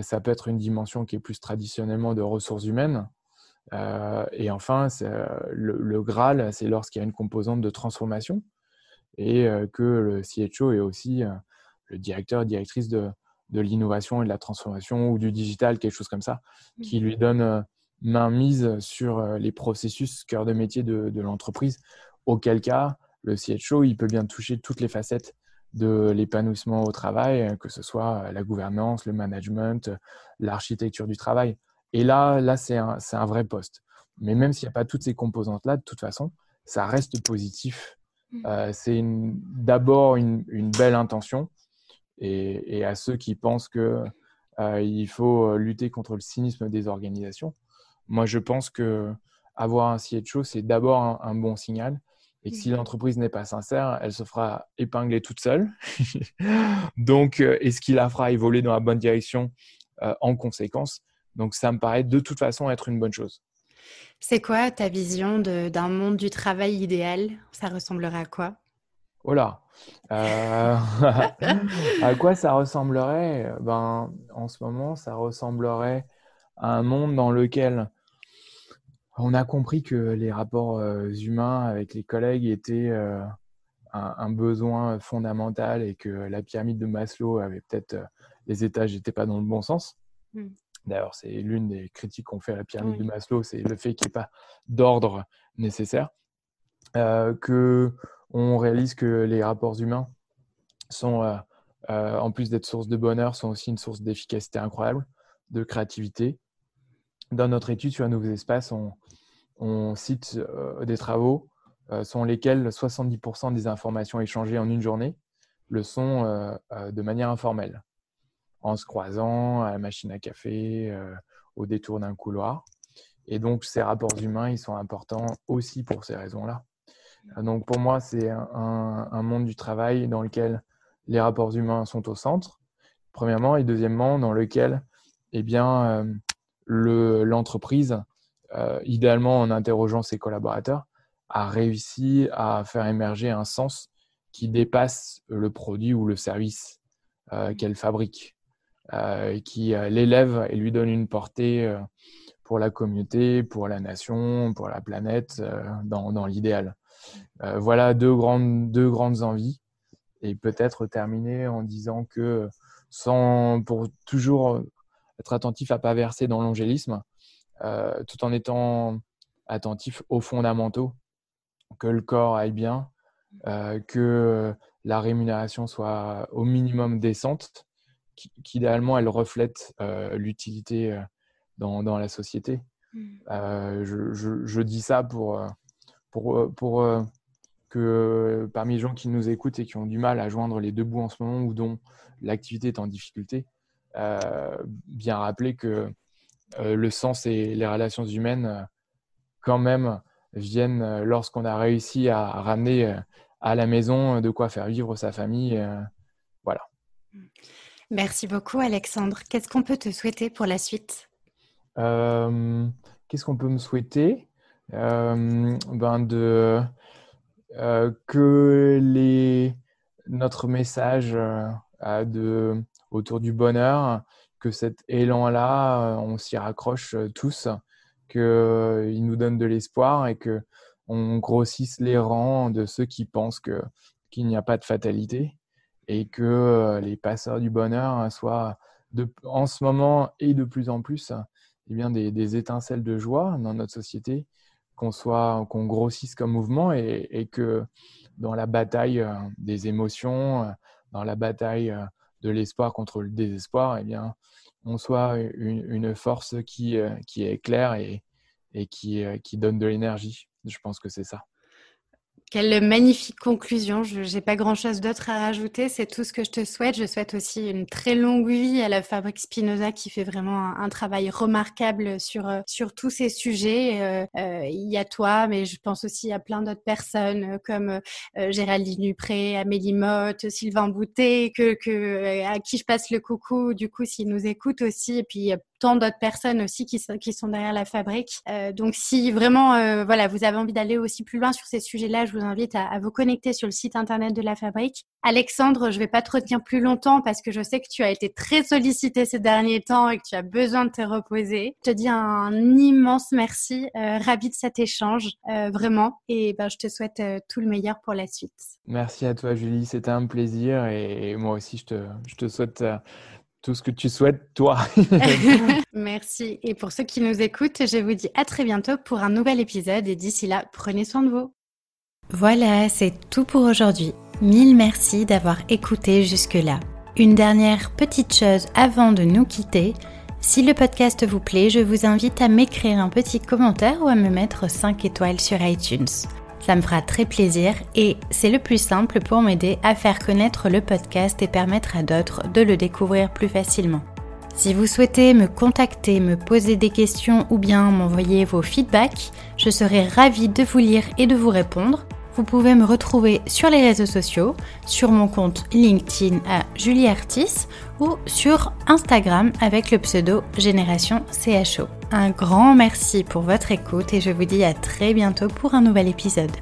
ça 0.00 0.22
peut 0.22 0.30
être 0.30 0.48
une 0.48 0.56
dimension 0.56 1.04
qui 1.04 1.16
est 1.16 1.20
plus 1.20 1.40
traditionnellement 1.40 2.14
de 2.14 2.22
ressources 2.22 2.64
humaines 2.64 3.06
euh, 3.72 4.26
et 4.32 4.50
enfin, 4.50 4.88
euh, 5.02 5.26
le, 5.50 6.02
Graal, 6.02 6.52
c'est 6.52 6.68
lorsqu'il 6.68 7.00
y 7.00 7.02
a 7.02 7.04
une 7.04 7.12
composante 7.12 7.60
de 7.60 7.70
transformation 7.70 8.42
et 9.16 9.46
euh, 9.46 9.66
que 9.66 9.82
le 9.82 10.22
CHO 10.22 10.72
est 10.72 10.80
aussi 10.80 11.22
le 11.86 11.98
directeur, 11.98 12.44
directrice 12.44 12.88
de, 12.88 13.10
de 13.50 13.60
l'innovation 13.60 14.22
et 14.22 14.24
de 14.24 14.28
la 14.28 14.38
transformation 14.38 15.10
ou 15.10 15.18
du 15.18 15.32
digital, 15.32 15.78
quelque 15.78 15.92
chose 15.92 16.08
comme 16.08 16.22
ça, 16.22 16.40
qui 16.82 17.00
lui 17.00 17.16
donne 17.16 17.64
main 18.00 18.30
mise 18.30 18.78
sur 18.78 19.22
les 19.38 19.52
processus 19.52 20.24
cœur 20.24 20.44
de 20.44 20.52
métier 20.52 20.82
de, 20.82 21.10
de 21.10 21.20
l'entreprise, 21.20 21.78
auquel 22.26 22.60
cas 22.60 22.96
le 23.24 23.36
CHO, 23.36 23.82
il 23.82 23.96
peut 23.96 24.06
bien 24.06 24.24
toucher 24.24 24.60
toutes 24.60 24.80
les 24.80 24.88
facettes 24.88 25.34
de 25.74 26.10
l'épanouissement 26.10 26.84
au 26.84 26.92
travail, 26.92 27.56
que 27.58 27.68
ce 27.68 27.82
soit 27.82 28.30
la 28.32 28.42
gouvernance, 28.42 29.04
le 29.04 29.12
management, 29.12 29.90
l'architecture 30.38 31.06
du 31.06 31.16
travail. 31.16 31.58
Et 31.92 32.04
là, 32.04 32.40
là 32.40 32.56
c'est 32.56 32.76
un, 32.76 32.98
un, 33.12 33.26
vrai 33.26 33.44
poste. 33.44 33.82
Mais 34.18 34.34
même 34.34 34.52
s'il 34.52 34.66
n'y 34.66 34.70
a 34.70 34.72
pas 34.72 34.84
toutes 34.84 35.02
ces 35.02 35.14
composantes-là, 35.14 35.76
de 35.76 35.82
toute 35.82 36.00
façon, 36.00 36.32
ça 36.64 36.86
reste 36.86 37.22
positif. 37.24 37.98
Mmh. 38.32 38.46
Euh, 38.46 38.70
c'est 38.72 39.00
d'abord 39.02 40.16
une, 40.16 40.44
une, 40.48 40.70
belle 40.70 40.94
intention. 40.94 41.48
Et, 42.18 42.78
et, 42.78 42.84
à 42.84 42.94
ceux 42.94 43.16
qui 43.16 43.34
pensent 43.34 43.68
qu'il 43.68 43.80
euh, 44.60 45.06
faut 45.06 45.56
lutter 45.56 45.88
contre 45.90 46.14
le 46.14 46.20
cynisme 46.20 46.68
des 46.68 46.88
organisations, 46.88 47.54
moi, 48.08 48.26
je 48.26 48.38
pense 48.38 48.70
que 48.70 49.12
avoir 49.54 49.92
un 49.92 49.98
CHO, 49.98 50.44
c'est 50.44 50.62
d'abord 50.62 51.00
un, 51.02 51.18
un, 51.22 51.34
bon 51.34 51.56
signal. 51.56 52.00
Et 52.44 52.50
que 52.50 52.56
si 52.56 52.70
mmh. 52.70 52.76
l'entreprise 52.76 53.18
n'est 53.18 53.28
pas 53.28 53.44
sincère, 53.44 53.98
elle 54.00 54.12
se 54.12 54.24
fera 54.24 54.66
épingler 54.78 55.20
toute 55.20 55.40
seule. 55.40 55.70
Donc, 56.96 57.40
euh, 57.40 57.58
est-ce 57.60 57.80
qu'il 57.80 57.96
la 57.96 58.08
fera 58.08 58.30
évoluer 58.30 58.62
dans 58.62 58.72
la 58.72 58.80
bonne 58.80 58.98
direction 58.98 59.50
euh, 60.02 60.14
en 60.20 60.36
conséquence 60.36 61.02
donc 61.38 61.54
ça 61.54 61.72
me 61.72 61.78
paraît 61.78 62.04
de 62.04 62.20
toute 62.20 62.38
façon 62.38 62.68
être 62.68 62.88
une 62.88 62.98
bonne 62.98 63.12
chose. 63.12 63.42
C'est 64.20 64.40
quoi 64.40 64.70
ta 64.70 64.88
vision 64.88 65.38
d'un 65.38 65.88
monde 65.88 66.16
du 66.16 66.28
travail 66.28 66.74
idéal? 66.74 67.30
Ça 67.52 67.68
ressemblerait 67.68 68.18
à 68.18 68.26
quoi? 68.26 68.56
Oh 69.24 69.34
là. 69.34 69.60
Euh, 70.10 70.76
À 72.02 72.14
quoi 72.16 72.34
ça 72.34 72.52
ressemblerait? 72.52 73.52
Ben, 73.60 74.12
En 74.34 74.48
ce 74.48 74.62
moment, 74.62 74.96
ça 74.96 75.14
ressemblerait 75.14 76.04
à 76.56 76.76
un 76.76 76.82
monde 76.82 77.14
dans 77.14 77.30
lequel 77.30 77.88
on 79.16 79.34
a 79.34 79.44
compris 79.44 79.82
que 79.82 79.94
les 79.94 80.32
rapports 80.32 80.78
euh, 80.78 81.08
humains 81.10 81.66
avec 81.66 81.94
les 81.94 82.02
collègues 82.02 82.46
étaient 82.46 82.88
euh, 82.90 83.22
un, 83.92 84.30
besoin 84.30 84.98
fondamental 85.00 85.82
et 85.82 85.94
que 85.94 86.08
la 86.08 86.42
pyramide 86.42 86.78
de 86.78 86.86
Maslow 86.86 87.38
avait 87.38 87.60
peut-être 87.62 87.96
les 88.46 88.64
étages 88.64 88.94
n'étaient 88.94 89.12
pas 89.12 89.26
dans 89.26 89.38
le 89.38 89.44
bon 89.44 89.62
sens. 89.62 89.96
D'ailleurs, 90.88 91.14
c'est 91.14 91.28
l'une 91.28 91.68
des 91.68 91.90
critiques 91.90 92.26
qu'on 92.26 92.40
fait 92.40 92.52
à 92.52 92.56
la 92.56 92.64
pyramide 92.64 92.98
de 92.98 93.04
Maslow, 93.04 93.42
c'est 93.42 93.62
le 93.62 93.76
fait 93.76 93.94
qu'il 93.94 94.06
n'y 94.06 94.10
ait 94.10 94.12
pas 94.12 94.30
d'ordre 94.68 95.24
nécessaire. 95.56 96.10
Euh, 96.96 97.34
que 97.34 97.94
on 98.30 98.58
réalise 98.58 98.94
que 98.94 99.22
les 99.22 99.42
rapports 99.42 99.80
humains 99.80 100.08
sont, 100.90 101.22
euh, 101.22 101.36
euh, 101.90 102.18
en 102.18 102.30
plus 102.30 102.50
d'être 102.50 102.66
source 102.66 102.88
de 102.88 102.96
bonheur, 102.96 103.34
sont 103.34 103.48
aussi 103.48 103.70
une 103.70 103.78
source 103.78 104.00
d'efficacité 104.00 104.58
incroyable, 104.58 105.06
de 105.50 105.64
créativité. 105.64 106.38
Dans 107.30 107.48
notre 107.48 107.70
étude 107.70 107.92
sur 107.92 108.04
un 108.04 108.08
nouveau 108.08 108.30
espace, 108.30 108.72
on, 108.72 108.92
on 109.58 109.94
cite 109.94 110.40
des 110.82 110.96
travaux 110.96 111.48
selon 112.02 112.24
lesquels 112.24 112.68
70% 112.68 113.52
des 113.52 113.66
informations 113.66 114.20
échangées 114.20 114.58
en 114.58 114.68
une 114.68 114.80
journée 114.80 115.16
le 115.68 115.82
sont 115.82 116.22
de 116.70 117.02
manière 117.02 117.28
informelle 117.30 117.82
en 118.68 118.76
se 118.76 118.84
croisant 118.84 119.62
à 119.62 119.72
la 119.72 119.78
machine 119.78 120.12
à 120.12 120.18
café, 120.18 120.90
euh, 120.90 121.14
au 121.56 121.66
détour 121.66 122.00
d'un 122.00 122.14
couloir. 122.14 122.64
Et 123.26 123.38
donc, 123.38 123.64
ces 123.64 123.82
rapports 123.82 124.16
humains, 124.20 124.50
ils 124.50 124.58
sont 124.58 124.76
importants 124.76 125.26
aussi 125.48 125.82
pour 125.82 126.04
ces 126.04 126.16
raisons-là. 126.16 126.64
Euh, 127.36 127.42
donc, 127.42 127.66
pour 127.66 127.78
moi, 127.78 128.00
c'est 128.00 128.30
un, 128.30 129.22
monde 129.22 129.44
du 129.44 129.56
travail 129.56 130.08
dans 130.08 130.22
lequel 130.22 130.62
les 131.06 131.20
rapports 131.20 131.54
humains 131.56 131.84
sont 131.84 132.08
au 132.08 132.14
centre, 132.14 132.60
premièrement, 133.12 133.56
et 133.56 133.64
deuxièmement, 133.64 134.18
dans 134.18 134.32
lequel 134.32 134.82
eh 135.32 135.42
bien, 135.42 136.04
euh, 136.06 137.24
l'entreprise, 137.24 138.02
idéalement 138.84 139.40
en 139.40 139.50
interrogeant 139.50 140.02
ses 140.02 140.18
collaborateurs, 140.18 140.86
a 141.28 141.48
réussi 141.48 142.28
à 142.32 142.64
faire 142.64 142.86
émerger 142.86 143.30
un 143.30 143.44
sens 143.44 143.90
qui 144.32 144.48
dépasse 144.48 145.22
le 145.28 145.50
produit 145.50 145.92
ou 145.92 146.06
le 146.06 146.16
service 146.16 146.80
qu'elle 147.58 147.74
fabrique, 147.74 148.37
qui 149.44 149.74
l'élève 149.90 150.46
et 150.50 150.56
lui 150.56 150.72
donne 150.72 150.88
une 150.88 151.08
portée 151.08 151.76
pour 152.44 152.58
la 152.58 152.70
communauté, 152.70 153.42
pour 153.42 153.68
la 153.68 153.80
nation, 153.80 154.54
pour 154.54 154.68
la 154.68 154.80
planète, 154.80 155.42
dans, 155.84 156.26
l'idéal. 156.26 156.74
voilà 157.56 157.92
deux 157.92 158.14
grandes, 158.14 158.70
deux 158.70 158.90
grandes 158.90 159.22
envies. 159.22 159.60
Et 160.22 160.34
peut-être 160.34 160.86
terminer 160.86 161.46
en 161.46 161.62
disant 161.62 162.04
que 162.04 162.48
sans, 162.90 163.62
pour 163.62 163.88
toujours 164.06 164.62
être 165.20 165.32
attentif 165.32 165.70
à 165.70 165.78
pas 165.78 165.94
verser 165.94 166.28
dans 166.28 166.42
l'angélisme, 166.42 167.02
euh, 167.64 168.02
tout 168.04 168.24
en 168.24 168.32
étant 168.32 169.00
attentif 169.46 170.02
aux 170.08 170.20
fondamentaux, 170.20 170.94
que 171.78 171.86
le 171.86 172.00
corps 172.00 172.36
aille 172.36 172.52
bien, 172.52 172.88
euh, 173.46 173.80
que 173.80 174.54
la 174.84 175.00
rémunération 175.00 175.66
soit 175.66 176.28
au 176.32 176.44
minimum 176.44 177.00
décente, 177.00 177.66
qu'idéalement 178.44 178.98
elle 178.98 179.08
reflète 179.08 179.74
euh, 179.80 180.16
l'utilité 180.16 181.00
dans, 181.58 181.82
dans, 181.82 181.98
la 181.98 182.08
société. 182.08 182.60
Mmh. 182.94 183.84
Je, 183.84 184.12
je, 184.12 184.46
je, 184.46 184.60
dis 184.62 184.80
ça 184.80 185.02
pour, 185.02 185.44
pour, 186.10 186.54
pour 186.54 187.06
que 187.68 188.50
parmi 188.54 188.74
les 188.74 188.80
gens 188.80 188.94
qui 188.94 189.08
nous 189.08 189.28
écoutent 189.28 189.58
et 189.58 189.66
qui 189.66 189.76
ont 189.76 189.86
du 189.86 189.98
mal 189.98 190.20
à 190.20 190.28
joindre 190.28 190.60
les 190.60 190.72
deux 190.72 190.84
bouts 190.84 191.02
en 191.02 191.08
ce 191.08 191.22
moment 191.22 191.40
ou 191.42 191.54
dont 191.54 191.78
l'activité 192.22 192.68
est 192.68 192.78
en 192.78 192.86
difficulté, 192.86 193.46
euh, 193.96 194.56
bien 194.86 195.18
rappeler 195.18 195.54
que 195.54 195.92
euh, 196.58 196.76
le 196.76 196.90
sens 196.90 197.26
et 197.26 197.54
les 197.54 197.66
relations 197.66 198.04
humaines, 198.04 198.46
euh, 198.46 198.62
quand 199.40 199.58
même, 199.58 200.00
viennent 200.34 201.02
lorsqu'on 201.04 201.44
a 201.44 201.56
réussi 201.56 202.08
à 202.10 202.26
ramener 202.26 202.94
à 203.40 203.54
la 203.54 203.66
maison 203.66 204.20
de 204.20 204.30
quoi 204.30 204.50
faire 204.50 204.66
vivre 204.66 204.94
sa 204.94 205.10
famille. 205.10 205.58
voilà. 206.44 206.60
Merci 207.90 208.26
beaucoup, 208.26 208.60
Alexandre. 208.60 209.20
Qu'est-ce 209.28 209.48
qu'on 209.48 209.62
peut 209.62 209.78
te 209.78 209.90
souhaiter 209.90 210.28
pour 210.30 210.46
la 210.46 210.58
suite? 210.58 211.08
Qu'est-ce 211.76 213.24
qu'on 213.24 213.36
peut 213.36 213.48
me 213.48 213.58
souhaiter? 213.58 214.28
Ben 214.70 216.00
de 216.00 216.62
euh, 217.56 217.90
que 218.06 218.78
notre 220.06 220.48
message 220.48 221.16
euh, 221.16 222.60
autour 222.90 223.20
du 223.20 223.32
bonheur, 223.32 224.02
que 224.38 224.50
cet 224.50 224.84
élan-là, 224.88 225.94
euh, 225.94 225.96
on 225.96 226.18
s'y 226.18 226.36
raccroche 226.36 226.94
tous, 227.14 227.48
qu'il 228.08 229.04
nous 229.04 229.16
donne 229.16 229.38
de 229.38 229.46
l'espoir 229.46 230.06
et 230.08 230.16
que 230.16 230.40
on 230.88 231.18
grossisse 231.18 231.80
les 231.80 231.98
rangs 231.98 232.50
de 232.50 232.66
ceux 232.66 232.86
qui 232.86 233.04
pensent 233.06 233.40
qu'il 233.40 234.26
n'y 234.26 234.36
a 234.36 234.42
pas 234.42 234.56
de 234.58 234.64
fatalité 234.64 235.37
et 235.88 236.06
que 236.06 236.80
les 236.82 236.96
passeurs 236.96 237.40
du 237.40 237.50
bonheur 237.50 238.12
soient 238.12 238.58
de, 238.92 239.12
en 239.24 239.46
ce 239.46 239.64
moment 239.64 240.10
et 240.20 240.34
de 240.34 240.44
plus 240.44 240.68
en 240.68 240.82
plus 240.82 241.12
eh 241.70 241.74
bien, 241.74 241.90
des, 241.90 242.36
étincelles 242.36 242.82
de 242.82 242.98
joie 242.98 243.36
dans 243.38 243.54
notre 243.54 243.72
société 243.72 244.26
qu'on 244.74 244.92
soit, 244.92 245.46
qu'on 245.50 245.66
grossisse 245.66 246.14
comme 246.14 246.32
mouvement 246.32 246.72
et, 246.72 247.28
que 247.30 247.64
dans 248.16 248.34
la 248.34 248.46
bataille 248.46 249.00
euh, 249.00 249.14
des 249.36 249.66
émotions, 249.66 250.44
euh, 250.44 250.50
dans 250.92 251.04
la 251.04 251.16
bataille 251.16 251.70
euh, 251.70 251.84
de 252.22 252.30
l'espoir 252.30 252.72
contre 252.72 253.02
le 253.02 253.10
désespoir, 253.10 253.78
eh 253.78 253.84
bien, 253.84 254.14
on 254.64 254.78
soit 254.78 255.18
une, 255.34 255.94
force 255.94 256.36
qui, 256.44 256.76
qui 257.06 257.24
est 257.24 257.38
claire 257.38 257.74
et, 257.74 258.02
et 258.54 258.66
qui, 258.66 259.04
qui 259.22 259.38
donne 259.38 259.58
de 259.58 259.66
l'énergie. 259.66 260.28
Je 260.44 260.58
pense 260.62 260.80
que 260.80 260.88
c'est 260.88 261.04
ça. 261.04 261.22
Quelle 262.30 262.62
magnifique 262.62 263.18
conclusion. 263.18 263.84
Je 263.84 264.00
n'ai 264.00 264.20
pas 264.20 264.36
grand-chose 264.36 264.82
d'autre 264.82 265.08
à 265.08 265.18
rajouter. 265.18 265.70
C'est 265.70 265.86
tout 265.86 266.04
ce 266.04 266.12
que 266.12 266.24
je 266.24 266.30
te 266.30 266.44
souhaite. 266.44 266.76
Je 266.76 266.84
souhaite 266.84 267.14
aussi 267.14 267.48
une 267.48 267.64
très 267.64 267.94
longue 267.94 268.28
vie 268.28 268.60
à 268.60 268.68
la 268.68 268.82
Fabrique 268.82 269.18
Spinoza 269.18 269.72
qui 269.72 269.88
fait 269.88 270.04
vraiment 270.04 270.54
un, 270.54 270.68
travail 270.68 271.08
remarquable 271.08 271.98
sur, 271.98 272.28
euh, 272.28 272.40
sur 272.46 272.74
tous 272.74 272.90
ces 272.90 273.08
sujets. 273.08 273.80
Euh, 273.80 274.06
euh, 274.18 274.44
il 274.44 274.70
y 274.70 274.76
a 274.76 274.84
toi, 274.84 275.26
mais 275.26 275.46
je 275.46 275.56
pense 275.58 275.84
aussi 275.84 276.12
à 276.12 276.18
plein 276.18 276.42
d'autres 276.42 276.62
personnes 276.62 277.38
comme 277.46 277.80
Géraldine 278.14 278.82
Dupré, 278.82 279.38
Amélie 279.38 279.72
Motte, 279.72 280.28
Sylvain 280.28 280.68
Boutet, 280.68 281.32
que, 281.34 281.54
que, 281.54 282.26
à 282.26 282.40
qui 282.40 282.58
je 282.58 282.64
passe 282.64 282.90
le 282.90 283.00
coucou, 283.00 283.54
du 283.54 283.70
coup, 283.70 283.86
s'ils 283.86 284.08
nous 284.08 284.26
écoutent 284.26 284.60
aussi. 284.60 284.98
Et 284.98 285.02
puis, 285.02 285.32
tant 285.58 285.76
d'autres 285.76 285.98
personnes 285.98 286.40
aussi 286.42 286.66
qui, 286.66 286.78
sont 286.78 287.28
derrière 287.28 287.52
la 287.52 287.64
fabrique. 287.64 288.18
Euh, 288.28 288.52
donc, 288.52 288.74
si 288.74 289.10
vraiment, 289.12 289.54
euh, 289.54 289.84
voilà, 289.84 290.08
vous 290.08 290.24
avez 290.24 290.36
envie 290.36 290.52
d'aller 290.52 290.78
aussi 290.78 291.04
plus 291.04 291.18
loin 291.18 291.32
sur 291.32 291.46
ces 291.46 291.60
sujets-là, 291.60 292.06
je 292.06 292.12
vous 292.12 292.24
invite 292.24 292.54
à, 292.54 292.78
vous 292.80 292.90
connecter 292.90 293.32
sur 293.32 293.46
le 293.46 293.52
site 293.52 293.76
internet 293.76 294.14
de 294.14 294.22
la 294.22 294.36
fabrique. 294.36 294.84
Alexandre, 295.02 295.70
je 295.70 295.78
vais 295.78 295.86
pas 295.86 296.02
te 296.02 296.10
retenir 296.10 296.42
plus 296.42 296.60
longtemps 296.60 297.00
parce 297.00 297.22
que 297.22 297.30
je 297.30 297.42
sais 297.42 297.60
que 297.60 297.68
tu 297.70 297.82
as 297.82 297.90
été 297.90 298.12
très 298.12 298.42
sollicité 298.42 299.04
ces 299.04 299.18
derniers 299.18 299.60
temps 299.60 299.88
et 299.88 299.98
que 299.98 300.02
tu 300.08 300.14
as 300.14 300.22
besoin 300.22 300.64
de 300.64 300.70
te 300.70 300.82
reposer. 300.82 301.56
Je 301.64 301.70
te 301.70 301.74
dis 301.74 301.88
un 301.88 302.32
immense 302.56 303.12
merci, 303.12 303.68
euh, 303.76 303.98
ravi 303.98 304.28
de 304.28 304.34
cet 304.34 304.58
échange, 304.58 305.10
vraiment. 305.26 306.00
Et 306.08 306.34
ben, 306.38 306.48
je 306.48 306.56
te 306.56 306.68
souhaite 306.68 307.02
tout 307.28 307.40
le 307.40 307.46
meilleur 307.46 307.80
pour 307.80 307.94
la 307.94 308.06
suite. 308.06 308.32
Merci 308.66 309.06
à 309.06 309.14
toi, 309.14 309.34
Julie. 309.34 309.66
C'était 309.66 309.90
un 309.90 310.06
plaisir 310.06 310.66
et 310.66 311.16
moi 311.16 311.34
aussi, 311.34 311.58
je 311.58 312.14
te 312.14 312.28
souhaite 312.28 312.62
tout 313.42 313.54
ce 313.54 313.62
que 313.62 313.70
tu 313.70 313.88
souhaites, 313.88 314.34
toi. 314.34 314.58
Merci. 315.72 316.38
Et 316.42 316.54
pour 316.54 316.72
ceux 316.72 316.84
qui 316.84 317.00
nous 317.00 317.20
écoutent, 317.20 317.62
je 317.66 317.78
vous 317.78 317.94
dis 317.94 318.08
à 318.14 318.24
très 318.24 318.44
bientôt 318.44 318.76
pour 318.84 318.98
un 318.98 319.10
nouvel 319.10 319.40
épisode 319.40 319.88
et 319.88 319.96
d'ici 319.96 320.26
là, 320.26 320.44
prenez 320.52 320.84
soin 320.84 321.02
de 321.02 321.10
vous. 321.10 321.32
Voilà, 322.10 322.68
c'est 322.68 322.94
tout 323.10 323.24
pour 323.24 323.42
aujourd'hui. 323.42 323.92
Mille 324.20 324.56
merci 324.56 325.04
d'avoir 325.04 325.38
écouté 325.48 326.04
jusque-là. 326.04 326.58
Une 326.96 327.14
dernière 327.14 327.70
petite 327.76 328.14
chose 328.14 328.46
avant 328.54 328.92
de 328.92 329.04
nous 329.04 329.24
quitter. 329.24 329.74
Si 330.20 330.42
le 330.42 330.54
podcast 330.54 331.06
vous 331.06 331.20
plaît, 331.20 331.50
je 331.50 331.60
vous 331.60 331.86
invite 331.86 332.20
à 332.20 332.28
m'écrire 332.28 332.78
un 332.78 332.88
petit 332.88 333.20
commentaire 333.20 333.80
ou 333.82 333.88
à 333.88 333.94
me 333.94 334.08
mettre 334.08 334.50
5 334.50 334.84
étoiles 334.84 335.20
sur 335.20 335.40
iTunes. 335.40 335.86
Ça 336.48 336.56
me 336.56 336.62
fera 336.62 336.80
très 336.80 337.04
plaisir 337.04 337.52
et 337.74 337.98
c'est 338.08 338.30
le 338.30 338.38
plus 338.38 338.56
simple 338.56 339.00
pour 339.00 339.20
m'aider 339.20 339.58
à 339.62 339.74
faire 339.74 339.98
connaître 339.98 340.48
le 340.48 340.62
podcast 340.62 341.20
et 341.20 341.28
permettre 341.28 341.76
à 341.76 341.82
d'autres 341.82 342.22
de 342.32 342.40
le 342.40 342.56
découvrir 342.56 343.12
plus 343.12 343.28
facilement. 343.28 343.82
Si 344.34 344.54
vous 344.54 344.66
souhaitez 344.66 345.12
me 345.12 345.26
contacter, 345.26 346.00
me 346.00 346.16
poser 346.16 346.56
des 346.56 346.70
questions 346.70 347.26
ou 347.28 347.36
bien 347.36 347.64
m'envoyer 347.64 348.24
vos 348.24 348.40
feedbacks, 348.40 349.10
je 349.36 349.50
serai 349.50 349.88
ravie 349.88 350.30
de 350.30 350.42
vous 350.42 350.56
lire 350.56 350.84
et 350.96 351.06
de 351.06 351.14
vous 351.14 351.28
répondre. 351.28 351.84
Vous 352.18 352.24
pouvez 352.24 352.56
me 352.56 352.64
retrouver 352.64 353.20
sur 353.28 353.48
les 353.48 353.60
réseaux 353.60 353.86
sociaux, 353.86 354.34
sur 354.66 354.90
mon 354.90 355.06
compte 355.06 355.44
LinkedIn 355.52 356.16
à 356.28 356.42
Julie 356.56 356.88
Artis 356.88 357.46
ou 357.78 357.94
sur 358.06 358.52
Instagram 358.66 359.30
avec 359.40 359.70
le 359.70 359.78
pseudo 359.78 360.24
Génération 360.36 361.04
CHO. 361.12 361.68
Un 361.92 362.10
grand 362.10 362.56
merci 362.56 363.04
pour 363.04 363.22
votre 363.22 363.52
écoute 363.52 363.94
et 363.94 364.00
je 364.00 364.10
vous 364.10 364.24
dis 364.24 364.42
à 364.42 364.52
très 364.52 364.94
bientôt 364.94 365.28
pour 365.28 365.54
un 365.54 365.60
nouvel 365.60 365.86
épisode. 365.86 366.32